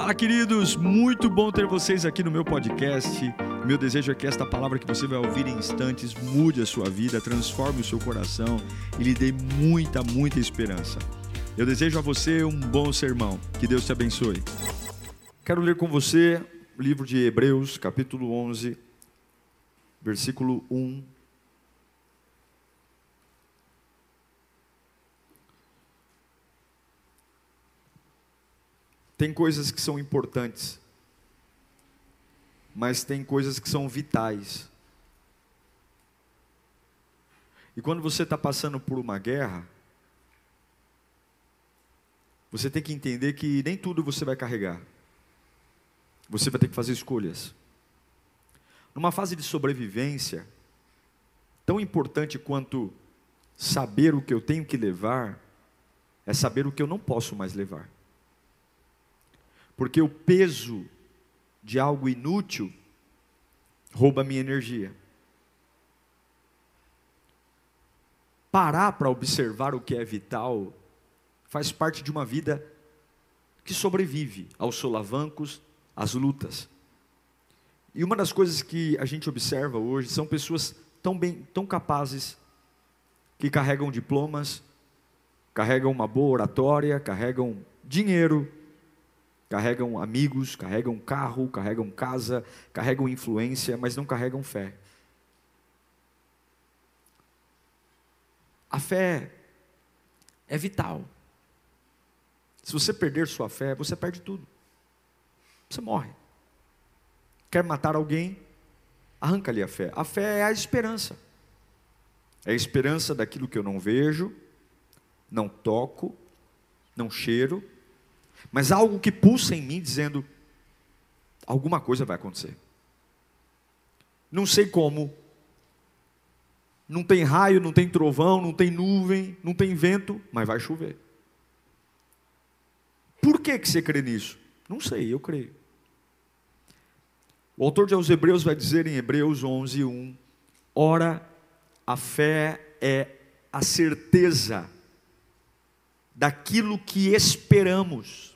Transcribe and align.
Fala, 0.00 0.14
queridos! 0.14 0.76
Muito 0.76 1.28
bom 1.28 1.52
ter 1.52 1.66
vocês 1.66 2.06
aqui 2.06 2.22
no 2.22 2.30
meu 2.30 2.42
podcast. 2.42 3.20
Meu 3.66 3.76
desejo 3.76 4.10
é 4.10 4.14
que 4.14 4.26
esta 4.26 4.46
palavra 4.46 4.78
que 4.78 4.86
você 4.86 5.06
vai 5.06 5.18
ouvir 5.18 5.46
em 5.46 5.58
instantes 5.58 6.14
mude 6.14 6.62
a 6.62 6.64
sua 6.64 6.88
vida, 6.88 7.20
transforme 7.20 7.82
o 7.82 7.84
seu 7.84 7.98
coração 7.98 8.56
e 8.98 9.02
lhe 9.02 9.12
dê 9.12 9.30
muita, 9.30 10.02
muita 10.02 10.40
esperança. 10.40 10.98
Eu 11.54 11.66
desejo 11.66 11.98
a 11.98 12.00
você 12.00 12.42
um 12.42 12.58
bom 12.58 12.90
sermão. 12.94 13.38
Que 13.58 13.66
Deus 13.68 13.84
te 13.84 13.92
abençoe. 13.92 14.42
Quero 15.44 15.60
ler 15.60 15.76
com 15.76 15.86
você 15.86 16.42
o 16.78 16.82
livro 16.82 17.04
de 17.04 17.18
Hebreus, 17.18 17.76
capítulo 17.76 18.32
11, 18.32 18.78
versículo 20.00 20.64
1 20.70 21.04
Tem 29.20 29.34
coisas 29.34 29.70
que 29.70 29.82
são 29.82 29.98
importantes, 29.98 30.80
mas 32.74 33.04
tem 33.04 33.22
coisas 33.22 33.58
que 33.58 33.68
são 33.68 33.86
vitais. 33.86 34.66
E 37.76 37.82
quando 37.82 38.00
você 38.00 38.22
está 38.22 38.38
passando 38.38 38.80
por 38.80 38.98
uma 38.98 39.18
guerra, 39.18 39.68
você 42.50 42.70
tem 42.70 42.82
que 42.82 42.94
entender 42.94 43.34
que 43.34 43.62
nem 43.62 43.76
tudo 43.76 44.02
você 44.02 44.24
vai 44.24 44.36
carregar. 44.36 44.80
Você 46.26 46.48
vai 46.48 46.58
ter 46.58 46.68
que 46.68 46.74
fazer 46.74 46.94
escolhas. 46.94 47.54
Numa 48.94 49.12
fase 49.12 49.36
de 49.36 49.42
sobrevivência, 49.42 50.46
tão 51.66 51.78
importante 51.78 52.38
quanto 52.38 52.90
saber 53.54 54.14
o 54.14 54.22
que 54.22 54.32
eu 54.32 54.40
tenho 54.40 54.64
que 54.64 54.78
levar, 54.78 55.38
é 56.24 56.32
saber 56.32 56.66
o 56.66 56.72
que 56.72 56.82
eu 56.82 56.86
não 56.86 56.98
posso 56.98 57.36
mais 57.36 57.52
levar. 57.52 57.86
Porque 59.80 60.02
o 60.02 60.10
peso 60.10 60.84
de 61.62 61.78
algo 61.78 62.06
inútil 62.06 62.70
rouba 63.94 64.22
minha 64.22 64.40
energia. 64.40 64.94
Parar 68.52 68.92
para 68.92 69.08
observar 69.08 69.74
o 69.74 69.80
que 69.80 69.96
é 69.96 70.04
vital 70.04 70.70
faz 71.46 71.72
parte 71.72 72.02
de 72.02 72.10
uma 72.10 72.26
vida 72.26 72.62
que 73.64 73.72
sobrevive 73.72 74.50
aos 74.58 74.76
solavancos, 74.76 75.62
às 75.96 76.12
lutas. 76.12 76.68
E 77.94 78.04
uma 78.04 78.14
das 78.14 78.32
coisas 78.32 78.60
que 78.60 78.98
a 78.98 79.06
gente 79.06 79.30
observa 79.30 79.78
hoje 79.78 80.10
são 80.10 80.26
pessoas 80.26 80.76
tão 81.02 81.18
bem, 81.18 81.48
tão 81.54 81.64
capazes 81.64 82.36
que 83.38 83.48
carregam 83.48 83.90
diplomas, 83.90 84.62
carregam 85.54 85.90
uma 85.90 86.06
boa 86.06 86.32
oratória, 86.32 87.00
carregam 87.00 87.56
dinheiro, 87.82 88.59
carregam 89.50 90.00
amigos, 90.00 90.54
carregam 90.54 90.96
carro, 90.96 91.48
carregam 91.48 91.90
casa, 91.90 92.44
carregam 92.72 93.08
influência, 93.08 93.76
mas 93.76 93.96
não 93.96 94.06
carregam 94.06 94.44
fé. 94.44 94.72
A 98.70 98.78
fé 98.78 99.32
é 100.46 100.56
vital. 100.56 101.04
Se 102.62 102.72
você 102.72 102.94
perder 102.94 103.26
sua 103.26 103.48
fé, 103.48 103.74
você 103.74 103.96
perde 103.96 104.20
tudo. 104.20 104.46
Você 105.68 105.80
morre. 105.80 106.10
Quer 107.50 107.64
matar 107.64 107.96
alguém? 107.96 108.40
Arranca-lhe 109.20 109.64
a 109.64 109.68
fé. 109.68 109.90
A 109.96 110.04
fé 110.04 110.38
é 110.38 110.44
a 110.44 110.52
esperança. 110.52 111.18
É 112.44 112.52
a 112.52 112.54
esperança 112.54 113.16
daquilo 113.16 113.48
que 113.48 113.58
eu 113.58 113.64
não 113.64 113.80
vejo, 113.80 114.32
não 115.28 115.48
toco, 115.48 116.16
não 116.96 117.10
cheiro, 117.10 117.68
mas 118.50 118.72
algo 118.72 118.98
que 118.98 119.12
pulsa 119.12 119.54
em 119.54 119.62
mim 119.62 119.80
dizendo: 119.80 120.24
alguma 121.46 121.80
coisa 121.80 122.04
vai 122.04 122.16
acontecer. 122.16 122.56
Não 124.30 124.46
sei 124.46 124.66
como. 124.66 125.12
Não 126.88 127.04
tem 127.04 127.22
raio, 127.22 127.60
não 127.60 127.72
tem 127.72 127.88
trovão, 127.88 128.40
não 128.40 128.52
tem 128.52 128.70
nuvem, 128.70 129.36
não 129.44 129.54
tem 129.54 129.74
vento, 129.74 130.20
mas 130.32 130.46
vai 130.46 130.58
chover. 130.58 130.96
Por 133.22 133.40
que, 133.40 133.58
que 133.58 133.68
você 133.68 133.80
crê 133.80 134.02
nisso? 134.02 134.38
Não 134.68 134.80
sei, 134.80 135.12
eu 135.12 135.20
creio. 135.20 135.54
O 137.56 137.64
autor 137.64 137.86
de 137.86 137.94
aos 137.94 138.08
Hebreus 138.08 138.42
vai 138.42 138.54
dizer 138.54 138.86
em 138.86 138.94
Hebreus 138.94 139.44
11, 139.44 139.84
1: 139.84 140.16
Ora, 140.74 141.28
a 141.86 141.96
fé 141.96 142.60
é 142.80 143.06
a 143.52 143.62
certeza 143.62 144.68
daquilo 146.14 146.78
que 146.78 147.08
esperamos 147.08 148.29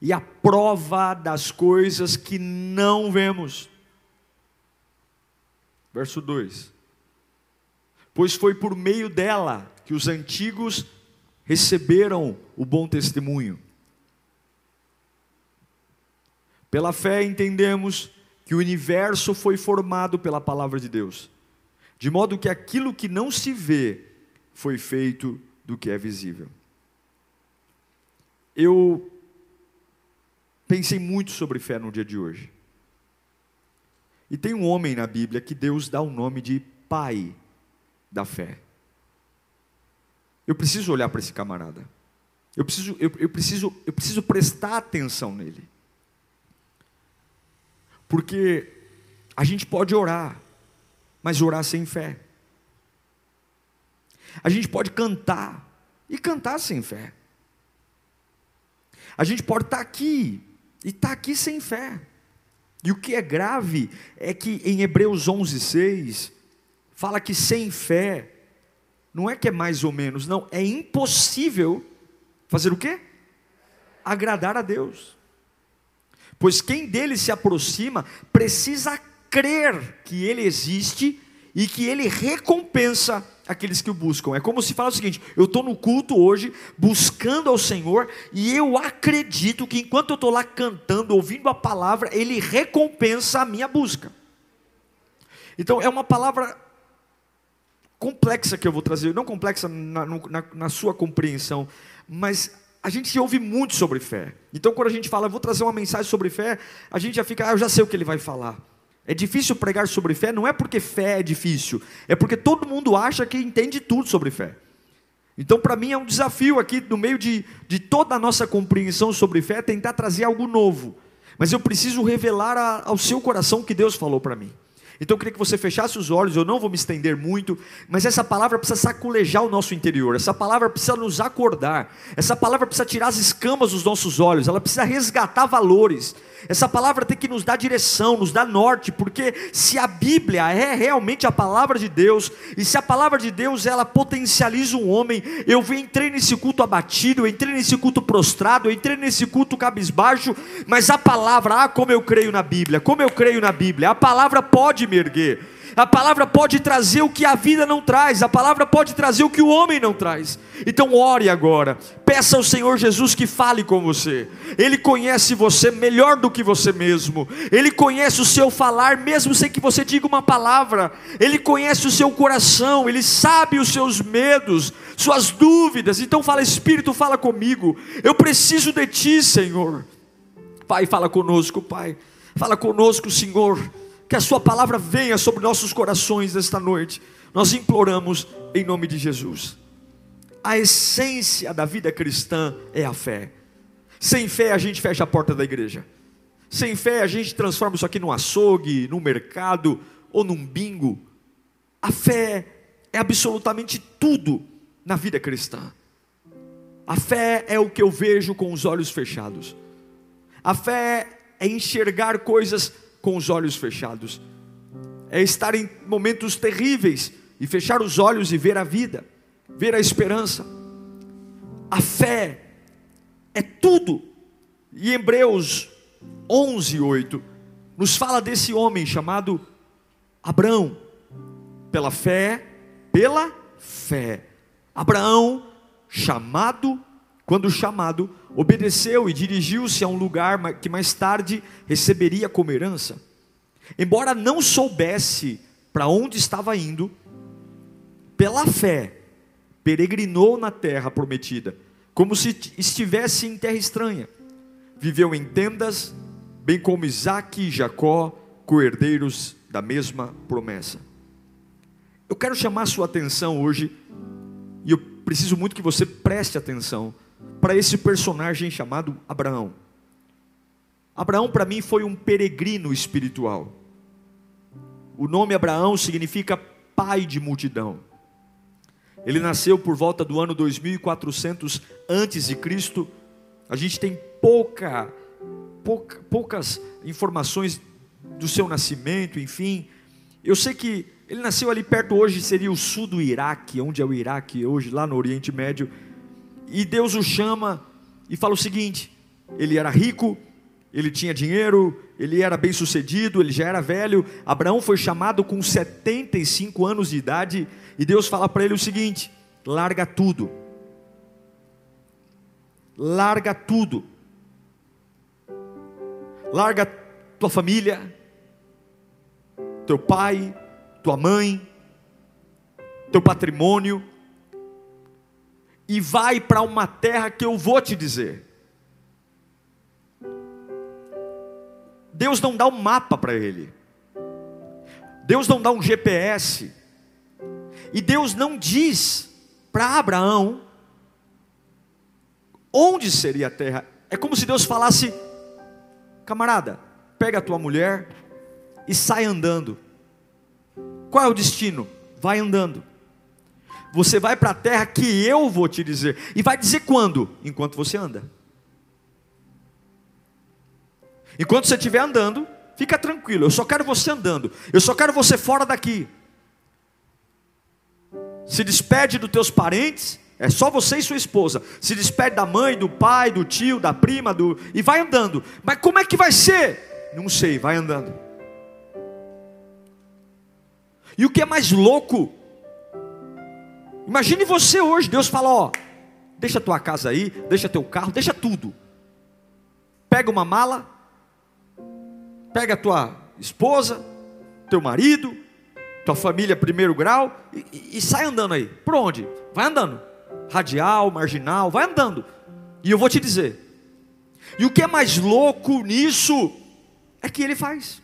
e 0.00 0.12
a 0.12 0.20
prova 0.20 1.14
das 1.14 1.50
coisas 1.50 2.16
que 2.16 2.38
não 2.38 3.10
vemos. 3.10 3.68
Verso 5.92 6.20
2: 6.20 6.72
Pois 8.12 8.34
foi 8.34 8.54
por 8.54 8.76
meio 8.76 9.08
dela 9.08 9.72
que 9.84 9.94
os 9.94 10.08
antigos 10.08 10.84
receberam 11.44 12.36
o 12.56 12.64
bom 12.64 12.86
testemunho. 12.88 13.58
Pela 16.70 16.92
fé 16.92 17.22
entendemos 17.22 18.10
que 18.44 18.54
o 18.54 18.58
universo 18.58 19.32
foi 19.32 19.56
formado 19.56 20.18
pela 20.18 20.40
palavra 20.40 20.78
de 20.78 20.88
Deus, 20.88 21.30
de 21.98 22.10
modo 22.10 22.38
que 22.38 22.48
aquilo 22.48 22.92
que 22.92 23.08
não 23.08 23.30
se 23.30 23.52
vê 23.52 24.04
foi 24.52 24.76
feito 24.76 25.40
do 25.64 25.78
que 25.78 25.90
é 25.90 25.96
visível. 25.96 26.48
Eu 28.54 29.10
Pensei 30.66 30.98
muito 30.98 31.30
sobre 31.30 31.58
fé 31.58 31.78
no 31.78 31.92
dia 31.92 32.04
de 32.04 32.18
hoje. 32.18 32.52
E 34.30 34.36
tem 34.36 34.52
um 34.52 34.64
homem 34.66 34.96
na 34.96 35.06
Bíblia 35.06 35.40
que 35.40 35.54
Deus 35.54 35.88
dá 35.88 36.00
o 36.00 36.10
nome 36.10 36.40
de 36.40 36.60
pai 36.88 37.34
da 38.10 38.24
fé. 38.24 38.58
Eu 40.46 40.54
preciso 40.54 40.92
olhar 40.92 41.08
para 41.08 41.20
esse 41.20 41.32
camarada. 41.32 41.88
Eu 42.56 42.64
preciso, 42.64 42.96
eu, 42.98 43.12
eu, 43.18 43.28
preciso, 43.28 43.74
eu 43.86 43.92
preciso 43.92 44.22
prestar 44.22 44.78
atenção 44.78 45.34
nele. 45.34 45.68
Porque 48.08 48.72
a 49.36 49.44
gente 49.44 49.66
pode 49.66 49.94
orar, 49.94 50.40
mas 51.22 51.42
orar 51.42 51.62
sem 51.62 51.84
fé. 51.84 52.18
A 54.42 54.48
gente 54.48 54.68
pode 54.68 54.90
cantar 54.90 55.68
e 56.08 56.18
cantar 56.18 56.58
sem 56.58 56.82
fé. 56.82 57.12
A 59.16 59.24
gente 59.24 59.42
pode 59.42 59.64
estar 59.64 59.80
aqui 59.80 60.42
e 60.86 60.90
está 60.90 61.10
aqui 61.10 61.34
sem 61.34 61.58
fé. 61.58 62.00
E 62.84 62.92
o 62.92 62.94
que 62.94 63.16
é 63.16 63.20
grave 63.20 63.90
é 64.16 64.32
que 64.32 64.62
em 64.64 64.82
Hebreus 64.82 65.26
11, 65.26 65.58
6, 65.58 66.32
fala 66.94 67.18
que 67.18 67.34
sem 67.34 67.72
fé, 67.72 68.30
não 69.12 69.28
é 69.28 69.34
que 69.34 69.48
é 69.48 69.50
mais 69.50 69.82
ou 69.82 69.90
menos, 69.90 70.28
não, 70.28 70.46
é 70.52 70.62
impossível 70.62 71.84
fazer 72.46 72.72
o 72.72 72.76
quê? 72.76 73.00
Agradar 74.04 74.56
a 74.56 74.62
Deus. 74.62 75.16
Pois 76.38 76.60
quem 76.60 76.86
dele 76.86 77.16
se 77.16 77.32
aproxima 77.32 78.04
precisa 78.32 78.96
crer 79.28 80.02
que 80.04 80.24
ele 80.24 80.42
existe 80.42 81.20
e 81.52 81.66
que 81.66 81.84
ele 81.84 82.06
recompensa 82.06 83.26
aqueles 83.46 83.80
que 83.80 83.90
o 83.90 83.94
buscam. 83.94 84.34
É 84.34 84.40
como 84.40 84.62
se 84.62 84.74
fala 84.74 84.88
o 84.88 84.92
seguinte: 84.92 85.20
eu 85.36 85.44
estou 85.44 85.62
no 85.62 85.76
culto 85.76 86.16
hoje, 86.18 86.52
buscando 86.76 87.48
ao 87.48 87.58
Senhor, 87.58 88.08
e 88.32 88.54
eu 88.54 88.76
acredito 88.76 89.66
que 89.66 89.80
enquanto 89.80 90.10
eu 90.10 90.14
estou 90.14 90.30
lá 90.30 90.44
cantando, 90.44 91.14
ouvindo 91.14 91.48
a 91.48 91.54
palavra, 91.54 92.10
Ele 92.12 92.40
recompensa 92.40 93.40
a 93.40 93.44
minha 93.44 93.68
busca. 93.68 94.12
Então 95.58 95.80
é 95.80 95.88
uma 95.88 96.04
palavra 96.04 96.56
complexa 97.98 98.58
que 98.58 98.68
eu 98.68 98.72
vou 98.72 98.82
trazer, 98.82 99.14
não 99.14 99.24
complexa 99.24 99.68
na, 99.68 100.04
na, 100.04 100.44
na 100.52 100.68
sua 100.68 100.92
compreensão, 100.92 101.66
mas 102.06 102.50
a 102.82 102.90
gente 102.90 103.18
ouve 103.18 103.38
muito 103.38 103.74
sobre 103.74 103.98
fé. 103.98 104.34
Então 104.52 104.72
quando 104.72 104.88
a 104.88 104.92
gente 104.92 105.08
fala, 105.08 105.28
vou 105.28 105.40
trazer 105.40 105.64
uma 105.64 105.72
mensagem 105.72 106.08
sobre 106.08 106.28
fé, 106.28 106.58
a 106.90 106.98
gente 106.98 107.14
já 107.14 107.24
fica, 107.24 107.48
ah, 107.48 107.52
eu 107.52 107.58
já 107.58 107.68
sei 107.68 107.82
o 107.82 107.86
que 107.86 107.96
ele 107.96 108.04
vai 108.04 108.18
falar. 108.18 108.58
É 109.06 109.14
difícil 109.14 109.54
pregar 109.54 109.86
sobre 109.86 110.14
fé, 110.14 110.32
não 110.32 110.46
é 110.46 110.52
porque 110.52 110.80
fé 110.80 111.20
é 111.20 111.22
difícil, 111.22 111.80
é 112.08 112.16
porque 112.16 112.36
todo 112.36 112.68
mundo 112.68 112.96
acha 112.96 113.24
que 113.24 113.38
entende 113.38 113.78
tudo 113.80 114.08
sobre 114.08 114.30
fé. 114.30 114.56
Então, 115.38 115.60
para 115.60 115.76
mim, 115.76 115.92
é 115.92 115.98
um 115.98 116.04
desafio 116.04 116.58
aqui, 116.58 116.82
no 116.88 116.96
meio 116.96 117.18
de, 117.18 117.44
de 117.68 117.78
toda 117.78 118.14
a 118.14 118.18
nossa 118.18 118.46
compreensão 118.46 119.12
sobre 119.12 119.42
fé, 119.42 119.60
tentar 119.60 119.92
trazer 119.92 120.24
algo 120.24 120.46
novo. 120.46 120.96
Mas 121.38 121.52
eu 121.52 121.60
preciso 121.60 122.02
revelar 122.02 122.56
a, 122.56 122.82
ao 122.86 122.96
seu 122.96 123.20
coração 123.20 123.60
o 123.60 123.64
que 123.64 123.74
Deus 123.74 123.94
falou 123.94 124.20
para 124.20 124.34
mim. 124.34 124.50
Então 125.00 125.14
eu 125.14 125.18
queria 125.18 125.32
que 125.32 125.38
você 125.38 125.58
fechasse 125.58 125.98
os 125.98 126.10
olhos, 126.10 126.36
eu 126.36 126.44
não 126.44 126.58
vou 126.58 126.70
me 126.70 126.76
estender 126.76 127.16
muito, 127.16 127.58
mas 127.88 128.06
essa 128.06 128.24
palavra 128.24 128.58
precisa 128.58 128.80
saculejar 128.80 129.42
o 129.42 129.50
nosso 129.50 129.74
interior, 129.74 130.16
essa 130.16 130.32
palavra 130.32 130.70
precisa 130.70 130.96
nos 130.96 131.20
acordar, 131.20 131.94
essa 132.16 132.34
palavra 132.34 132.66
precisa 132.66 132.86
tirar 132.86 133.08
as 133.08 133.16
escamas 133.16 133.72
dos 133.72 133.84
nossos 133.84 134.20
olhos, 134.20 134.48
ela 134.48 134.60
precisa 134.60 134.84
resgatar 134.84 135.46
valores, 135.46 136.14
essa 136.48 136.68
palavra 136.68 137.04
tem 137.04 137.16
que 137.16 137.28
nos 137.28 137.44
dar 137.44 137.56
direção, 137.56 138.16
nos 138.16 138.32
dar 138.32 138.46
norte, 138.46 138.92
porque 138.92 139.34
se 139.52 139.78
a 139.78 139.86
Bíblia 139.86 140.50
é 140.52 140.74
realmente 140.74 141.26
a 141.26 141.32
palavra 141.32 141.78
de 141.78 141.88
Deus, 141.88 142.30
e 142.56 142.64
se 142.64 142.78
a 142.78 142.82
palavra 142.82 143.18
de 143.18 143.30
Deus 143.30 143.66
ela 143.66 143.84
potencializa 143.84 144.76
um 144.76 144.88
homem, 144.88 145.22
eu 145.46 145.64
entrei 145.74 146.10
nesse 146.10 146.36
culto 146.36 146.62
abatido, 146.62 147.22
eu 147.22 147.26
entrei 147.26 147.52
nesse 147.52 147.76
culto 147.76 148.00
prostrado, 148.00 148.68
eu 148.68 148.72
entrei 148.72 148.96
nesse 148.96 149.26
culto 149.26 149.56
cabisbaixo, 149.56 150.36
mas 150.66 150.88
a 150.88 150.98
palavra, 150.98 151.64
ah, 151.64 151.68
como 151.68 151.92
eu 151.92 152.02
creio 152.02 152.30
na 152.30 152.42
Bíblia, 152.42 152.80
como 152.80 153.02
eu 153.02 153.10
creio 153.10 153.40
na 153.40 153.52
Bíblia, 153.52 153.90
a 153.90 153.94
palavra 153.94 154.42
pode 154.42 154.85
me 154.86 154.96
erguer. 154.96 155.40
A 155.76 155.86
palavra 155.86 156.26
pode 156.26 156.58
trazer 156.58 157.02
o 157.02 157.08
que 157.10 157.26
a 157.26 157.34
vida 157.34 157.66
não 157.66 157.82
traz, 157.82 158.22
a 158.22 158.28
palavra 158.30 158.66
pode 158.66 158.94
trazer 158.94 159.24
o 159.24 159.28
que 159.28 159.42
o 159.42 159.48
homem 159.48 159.78
não 159.78 159.92
traz. 159.92 160.38
Então 160.66 160.94
ore 160.94 161.28
agora, 161.28 161.76
peça 162.02 162.38
ao 162.38 162.42
Senhor 162.42 162.78
Jesus 162.78 163.14
que 163.14 163.26
fale 163.26 163.62
com 163.62 163.82
você. 163.82 164.26
Ele 164.56 164.78
conhece 164.78 165.34
você 165.34 165.70
melhor 165.70 166.16
do 166.16 166.30
que 166.30 166.42
você 166.42 166.72
mesmo. 166.72 167.28
Ele 167.52 167.70
conhece 167.70 168.22
o 168.22 168.24
seu 168.24 168.50
falar 168.50 168.96
mesmo 168.96 169.34
sem 169.34 169.50
que 169.50 169.60
você 169.60 169.84
diga 169.84 170.06
uma 170.06 170.22
palavra. 170.22 170.90
Ele 171.20 171.38
conhece 171.38 171.86
o 171.86 171.90
seu 171.90 172.10
coração, 172.10 172.88
ele 172.88 173.02
sabe 173.02 173.58
os 173.58 173.68
seus 173.68 174.00
medos, 174.00 174.72
suas 174.96 175.30
dúvidas. 175.30 176.00
Então 176.00 176.22
fala, 176.22 176.40
Espírito, 176.40 176.94
fala 176.94 177.18
comigo. 177.18 177.76
Eu 178.02 178.14
preciso 178.14 178.72
de 178.72 178.86
ti, 178.86 179.22
Senhor. 179.22 179.84
Pai, 180.66 180.86
fala 180.86 181.10
conosco, 181.10 181.60
Pai. 181.60 181.98
Fala 182.34 182.56
conosco, 182.56 183.10
Senhor 183.10 183.58
que 184.08 184.16
a 184.16 184.20
Sua 184.20 184.40
palavra 184.40 184.78
venha 184.78 185.18
sobre 185.18 185.42
nossos 185.42 185.72
corações 185.72 186.34
nesta 186.34 186.60
noite. 186.60 187.02
Nós 187.34 187.52
imploramos 187.52 188.26
em 188.54 188.64
nome 188.64 188.86
de 188.86 188.98
Jesus. 188.98 189.56
A 190.42 190.56
essência 190.56 191.52
da 191.52 191.64
vida 191.64 191.90
cristã 191.90 192.54
é 192.72 192.84
a 192.84 192.92
fé. 192.92 193.32
Sem 193.98 194.28
fé 194.28 194.52
a 194.52 194.58
gente 194.58 194.80
fecha 194.80 195.04
a 195.04 195.06
porta 195.06 195.34
da 195.34 195.42
igreja. 195.42 195.84
Sem 196.48 196.76
fé 196.76 197.02
a 197.02 197.06
gente 197.06 197.34
transforma 197.34 197.74
isso 197.74 197.84
aqui 197.84 197.98
num 197.98 198.12
açougue, 198.12 198.88
num 198.88 199.00
mercado 199.00 199.80
ou 200.12 200.22
num 200.22 200.46
bingo. 200.46 200.98
A 201.82 201.90
fé 201.90 202.46
é 202.92 202.98
absolutamente 202.98 203.82
tudo 203.98 204.42
na 204.84 204.96
vida 204.96 205.18
cristã. 205.18 205.72
A 206.86 206.94
fé 206.94 207.44
é 207.48 207.58
o 207.58 207.68
que 207.68 207.82
eu 207.82 207.90
vejo 207.90 208.34
com 208.34 208.52
os 208.52 208.64
olhos 208.64 208.90
fechados. 208.90 209.56
A 210.44 210.54
fé 210.54 211.08
é 211.40 211.46
enxergar 211.48 212.20
coisas 212.20 212.72
com 213.06 213.16
os 213.16 213.30
olhos 213.30 213.54
fechados, 213.54 214.20
é 215.08 215.22
estar 215.22 215.54
em 215.54 215.70
momentos 215.86 216.34
terríveis 216.34 217.12
e 217.38 217.46
fechar 217.46 217.80
os 217.80 218.00
olhos 218.00 218.32
e 218.32 218.36
ver 218.36 218.58
a 218.58 218.64
vida, 218.64 219.04
ver 219.48 219.76
a 219.76 219.78
esperança. 219.78 220.44
A 221.70 221.80
fé 221.80 222.40
é 223.32 223.40
tudo. 223.42 224.02
E 224.72 224.92
Hebreus 224.92 225.70
11, 226.28 226.80
8 226.80 227.22
nos 227.76 227.96
fala 227.96 228.20
desse 228.20 228.52
homem 228.52 228.84
chamado 228.84 229.40
Abraão, 230.20 230.76
pela 231.70 231.92
fé, 231.92 232.44
pela 232.90 233.32
fé. 233.56 234.26
Abraão, 234.74 235.46
chamado, 235.88 236.80
quando 237.26 237.50
chamado, 237.50 238.08
obedeceu 238.36 239.10
e 239.10 239.12
dirigiu-se 239.12 239.82
a 239.82 239.88
um 239.88 239.96
lugar 239.96 240.60
que 240.60 240.68
mais 240.68 240.92
tarde 240.92 241.42
receberia 241.66 242.28
como 242.28 242.52
herança. 242.52 243.02
Embora 243.76 244.14
não 244.14 244.40
soubesse 244.40 245.40
para 245.72 245.88
onde 245.88 246.16
estava 246.16 246.56
indo, 246.56 246.88
pela 248.16 248.46
fé, 248.46 249.00
peregrinou 249.64 250.38
na 250.38 250.52
terra 250.52 250.88
prometida, 250.88 251.56
como 251.92 252.14
se 252.14 252.28
estivesse 252.56 253.26
em 253.26 253.36
terra 253.36 253.56
estranha. 253.56 254.08
Viveu 254.78 255.12
em 255.12 255.24
tendas, 255.24 255.92
bem 256.44 256.60
como 256.60 256.84
Isaac 256.84 257.42
e 257.42 257.50
Jacó, 257.50 258.16
co-herdeiros 258.46 259.34
da 259.50 259.60
mesma 259.60 260.14
promessa. 260.28 260.78
Eu 262.08 262.14
quero 262.14 262.36
chamar 262.36 262.66
sua 262.66 262.84
atenção 262.84 263.42
hoje, 263.42 263.76
e 264.64 264.70
eu 264.70 264.78
preciso 264.78 265.36
muito 265.36 265.56
que 265.56 265.62
você 265.62 265.84
preste 265.84 266.38
atenção 266.38 266.94
para 267.40 267.56
esse 267.56 267.78
personagem 267.78 268.50
chamado 268.50 268.96
Abraão. 269.08 269.54
Abraão, 270.94 271.30
para 271.30 271.44
mim, 271.44 271.60
foi 271.60 271.84
um 271.84 271.94
peregrino 271.94 272.72
espiritual. 272.72 273.52
O 274.96 275.06
nome 275.06 275.34
Abraão 275.34 275.76
significa 275.76 276.36
pai 276.74 277.04
de 277.04 277.20
multidão. 277.20 277.80
Ele 279.04 279.20
nasceu 279.20 279.58
por 279.58 279.76
volta 279.76 280.04
do 280.04 280.18
ano 280.18 280.34
2400 280.34 281.62
antes 281.88 282.26
de 282.26 282.34
Cristo. 282.34 282.88
A 283.48 283.54
gente 283.54 283.78
tem 283.78 283.98
pouca, 284.20 284.92
pouca, 285.62 286.00
poucas 286.10 286.60
informações 286.84 287.60
do 288.18 288.26
seu 288.26 288.48
nascimento, 288.48 289.20
enfim. 289.20 289.68
Eu 290.24 290.34
sei 290.34 290.54
que 290.54 290.86
ele 291.08 291.20
nasceu 291.20 291.50
ali 291.50 291.62
perto 291.62 291.94
hoje 291.94 292.20
seria 292.20 292.50
o 292.50 292.56
sul 292.56 292.86
do 292.86 293.00
Iraque, 293.00 293.60
onde 293.60 293.80
é 293.80 293.84
o 293.84 293.94
Iraque 293.94 294.44
hoje, 294.44 294.70
lá 294.70 294.86
no 294.86 294.96
Oriente 294.96 295.30
Médio. 295.30 295.70
E 296.48 296.64
Deus 296.64 296.94
o 296.94 297.02
chama 297.02 297.64
e 298.08 298.16
fala 298.16 298.34
o 298.34 298.36
seguinte: 298.36 298.96
ele 299.38 299.58
era 299.58 299.70
rico, 299.70 300.16
ele 300.72 300.90
tinha 300.90 301.12
dinheiro, 301.12 301.82
ele 301.98 302.22
era 302.22 302.36
bem 302.36 302.52
sucedido, 302.52 303.20
ele 303.20 303.32
já 303.32 303.46
era 303.46 303.60
velho. 303.60 304.04
Abraão 304.24 304.60
foi 304.60 304.76
chamado 304.76 305.24
com 305.24 305.42
75 305.42 306.66
anos 306.66 306.90
de 306.90 306.98
idade 306.98 307.48
e 307.78 307.84
Deus 307.84 308.06
fala 308.06 308.28
para 308.28 308.44
ele 308.44 308.54
o 308.54 308.58
seguinte: 308.58 309.10
larga 309.44 309.84
tudo, 309.84 310.30
larga 312.76 313.34
tudo, 313.34 313.84
larga 316.32 316.66
tua 317.18 317.30
família, 317.30 317.94
teu 319.66 319.78
pai, 319.78 320.36
tua 320.82 320.96
mãe, 320.96 321.46
teu 322.92 323.02
patrimônio 323.02 323.82
e 325.68 325.80
vai 325.80 326.20
para 326.20 326.42
uma 326.42 326.66
terra 326.66 327.10
que 327.10 327.24
eu 327.24 327.36
vou 327.36 327.60
te 327.60 327.74
dizer. 327.74 328.24
Deus 331.92 332.20
não 332.20 332.36
dá 332.36 332.46
um 332.46 332.62
mapa 332.62 332.96
para 332.98 333.14
ele. 333.14 333.52
Deus 335.04 335.26
não 335.26 335.40
dá 335.40 335.50
um 335.50 335.62
GPS. 335.62 336.52
E 337.72 337.80
Deus 337.80 338.14
não 338.14 338.36
diz 338.36 339.10
para 339.50 339.78
Abraão 339.78 340.42
onde 342.52 342.90
seria 342.90 343.28
a 343.28 343.30
terra. 343.30 343.66
É 343.88 343.96
como 343.96 344.14
se 344.14 344.26
Deus 344.26 344.44
falasse: 344.44 344.92
camarada, 346.04 346.60
pega 346.98 347.18
a 347.18 347.22
tua 347.22 347.38
mulher 347.38 347.88
e 348.68 348.74
sai 348.74 349.04
andando. 349.04 349.58
Qual 350.90 351.04
é 351.04 351.08
o 351.08 351.14
destino? 351.14 351.66
Vai 352.00 352.18
andando. 352.18 352.62
Você 353.76 354.00
vai 354.00 354.16
para 354.16 354.30
a 354.30 354.34
terra 354.34 354.64
que 354.64 355.04
eu 355.04 355.28
vou 355.28 355.46
te 355.46 355.62
dizer. 355.62 355.98
E 356.16 356.22
vai 356.22 356.34
dizer 356.34 356.60
quando? 356.60 357.10
Enquanto 357.22 357.56
você 357.56 357.76
anda. 357.76 358.10
Enquanto 361.18 361.46
você 361.46 361.56
estiver 361.56 361.80
andando, 361.80 362.26
fica 362.56 362.78
tranquilo. 362.78 363.26
Eu 363.26 363.30
só 363.30 363.44
quero 363.44 363.64
você 363.64 363.90
andando. 363.90 364.32
Eu 364.50 364.62
só 364.62 364.74
quero 364.74 364.94
você 364.94 365.18
fora 365.18 365.44
daqui. 365.44 365.86
Se 368.24 368.42
despede 368.42 368.96
dos 368.98 369.10
teus 369.10 369.30
parentes. 369.30 370.00
É 370.18 370.30
só 370.30 370.50
você 370.50 370.78
e 370.78 370.82
sua 370.82 370.96
esposa. 370.96 371.42
Se 371.60 371.74
despede 371.74 372.16
da 372.16 372.24
mãe, 372.24 372.56
do 372.56 372.70
pai, 372.70 373.10
do 373.10 373.26
tio, 373.26 373.60
da 373.60 373.74
prima, 373.74 374.14
do 374.14 374.38
e 374.54 374.62
vai 374.62 374.80
andando. 374.80 375.22
Mas 375.44 375.58
como 375.58 375.78
é 375.78 375.84
que 375.84 375.98
vai 375.98 376.12
ser? 376.12 376.92
Não 376.96 377.10
sei, 377.10 377.38
vai 377.38 377.56
andando. 377.56 377.92
E 380.96 381.04
o 381.04 381.10
que 381.10 381.20
é 381.20 381.26
mais 381.26 381.52
louco 381.52 382.15
Imagine 383.86 384.24
você 384.24 384.60
hoje, 384.60 384.90
Deus 384.90 385.06
fala, 385.06 385.28
ó, 385.28 385.52
deixa 386.18 386.40
tua 386.40 386.58
casa 386.58 386.90
aí, 386.90 387.10
deixa 387.28 387.48
teu 387.48 387.62
carro, 387.62 387.92
deixa 387.92 388.12
tudo. 388.12 388.54
Pega 389.88 390.10
uma 390.10 390.24
mala, 390.24 390.68
pega 392.32 392.54
a 392.54 392.56
tua 392.56 392.96
esposa, 393.18 393.84
teu 394.50 394.60
marido, 394.60 395.16
tua 395.84 395.94
família 395.94 396.34
primeiro 396.34 396.74
grau 396.74 397.16
e, 397.32 397.46
e, 397.52 397.78
e 397.78 397.80
sai 397.80 398.04
andando 398.04 398.34
aí. 398.34 398.46
Por 398.46 398.74
onde? 398.74 399.06
Vai 399.32 399.46
andando. 399.46 399.80
Radial, 400.30 400.90
marginal, 400.90 401.50
vai 401.50 401.64
andando. 401.64 402.04
E 402.64 402.70
eu 402.70 402.78
vou 402.78 402.88
te 402.88 402.98
dizer. 402.98 403.40
E 404.38 404.44
o 404.44 404.50
que 404.50 404.62
é 404.62 404.66
mais 404.66 404.98
louco 404.98 405.62
nisso 405.62 406.32
é 407.00 407.08
que 407.08 407.22
ele 407.22 407.36
faz. 407.36 407.80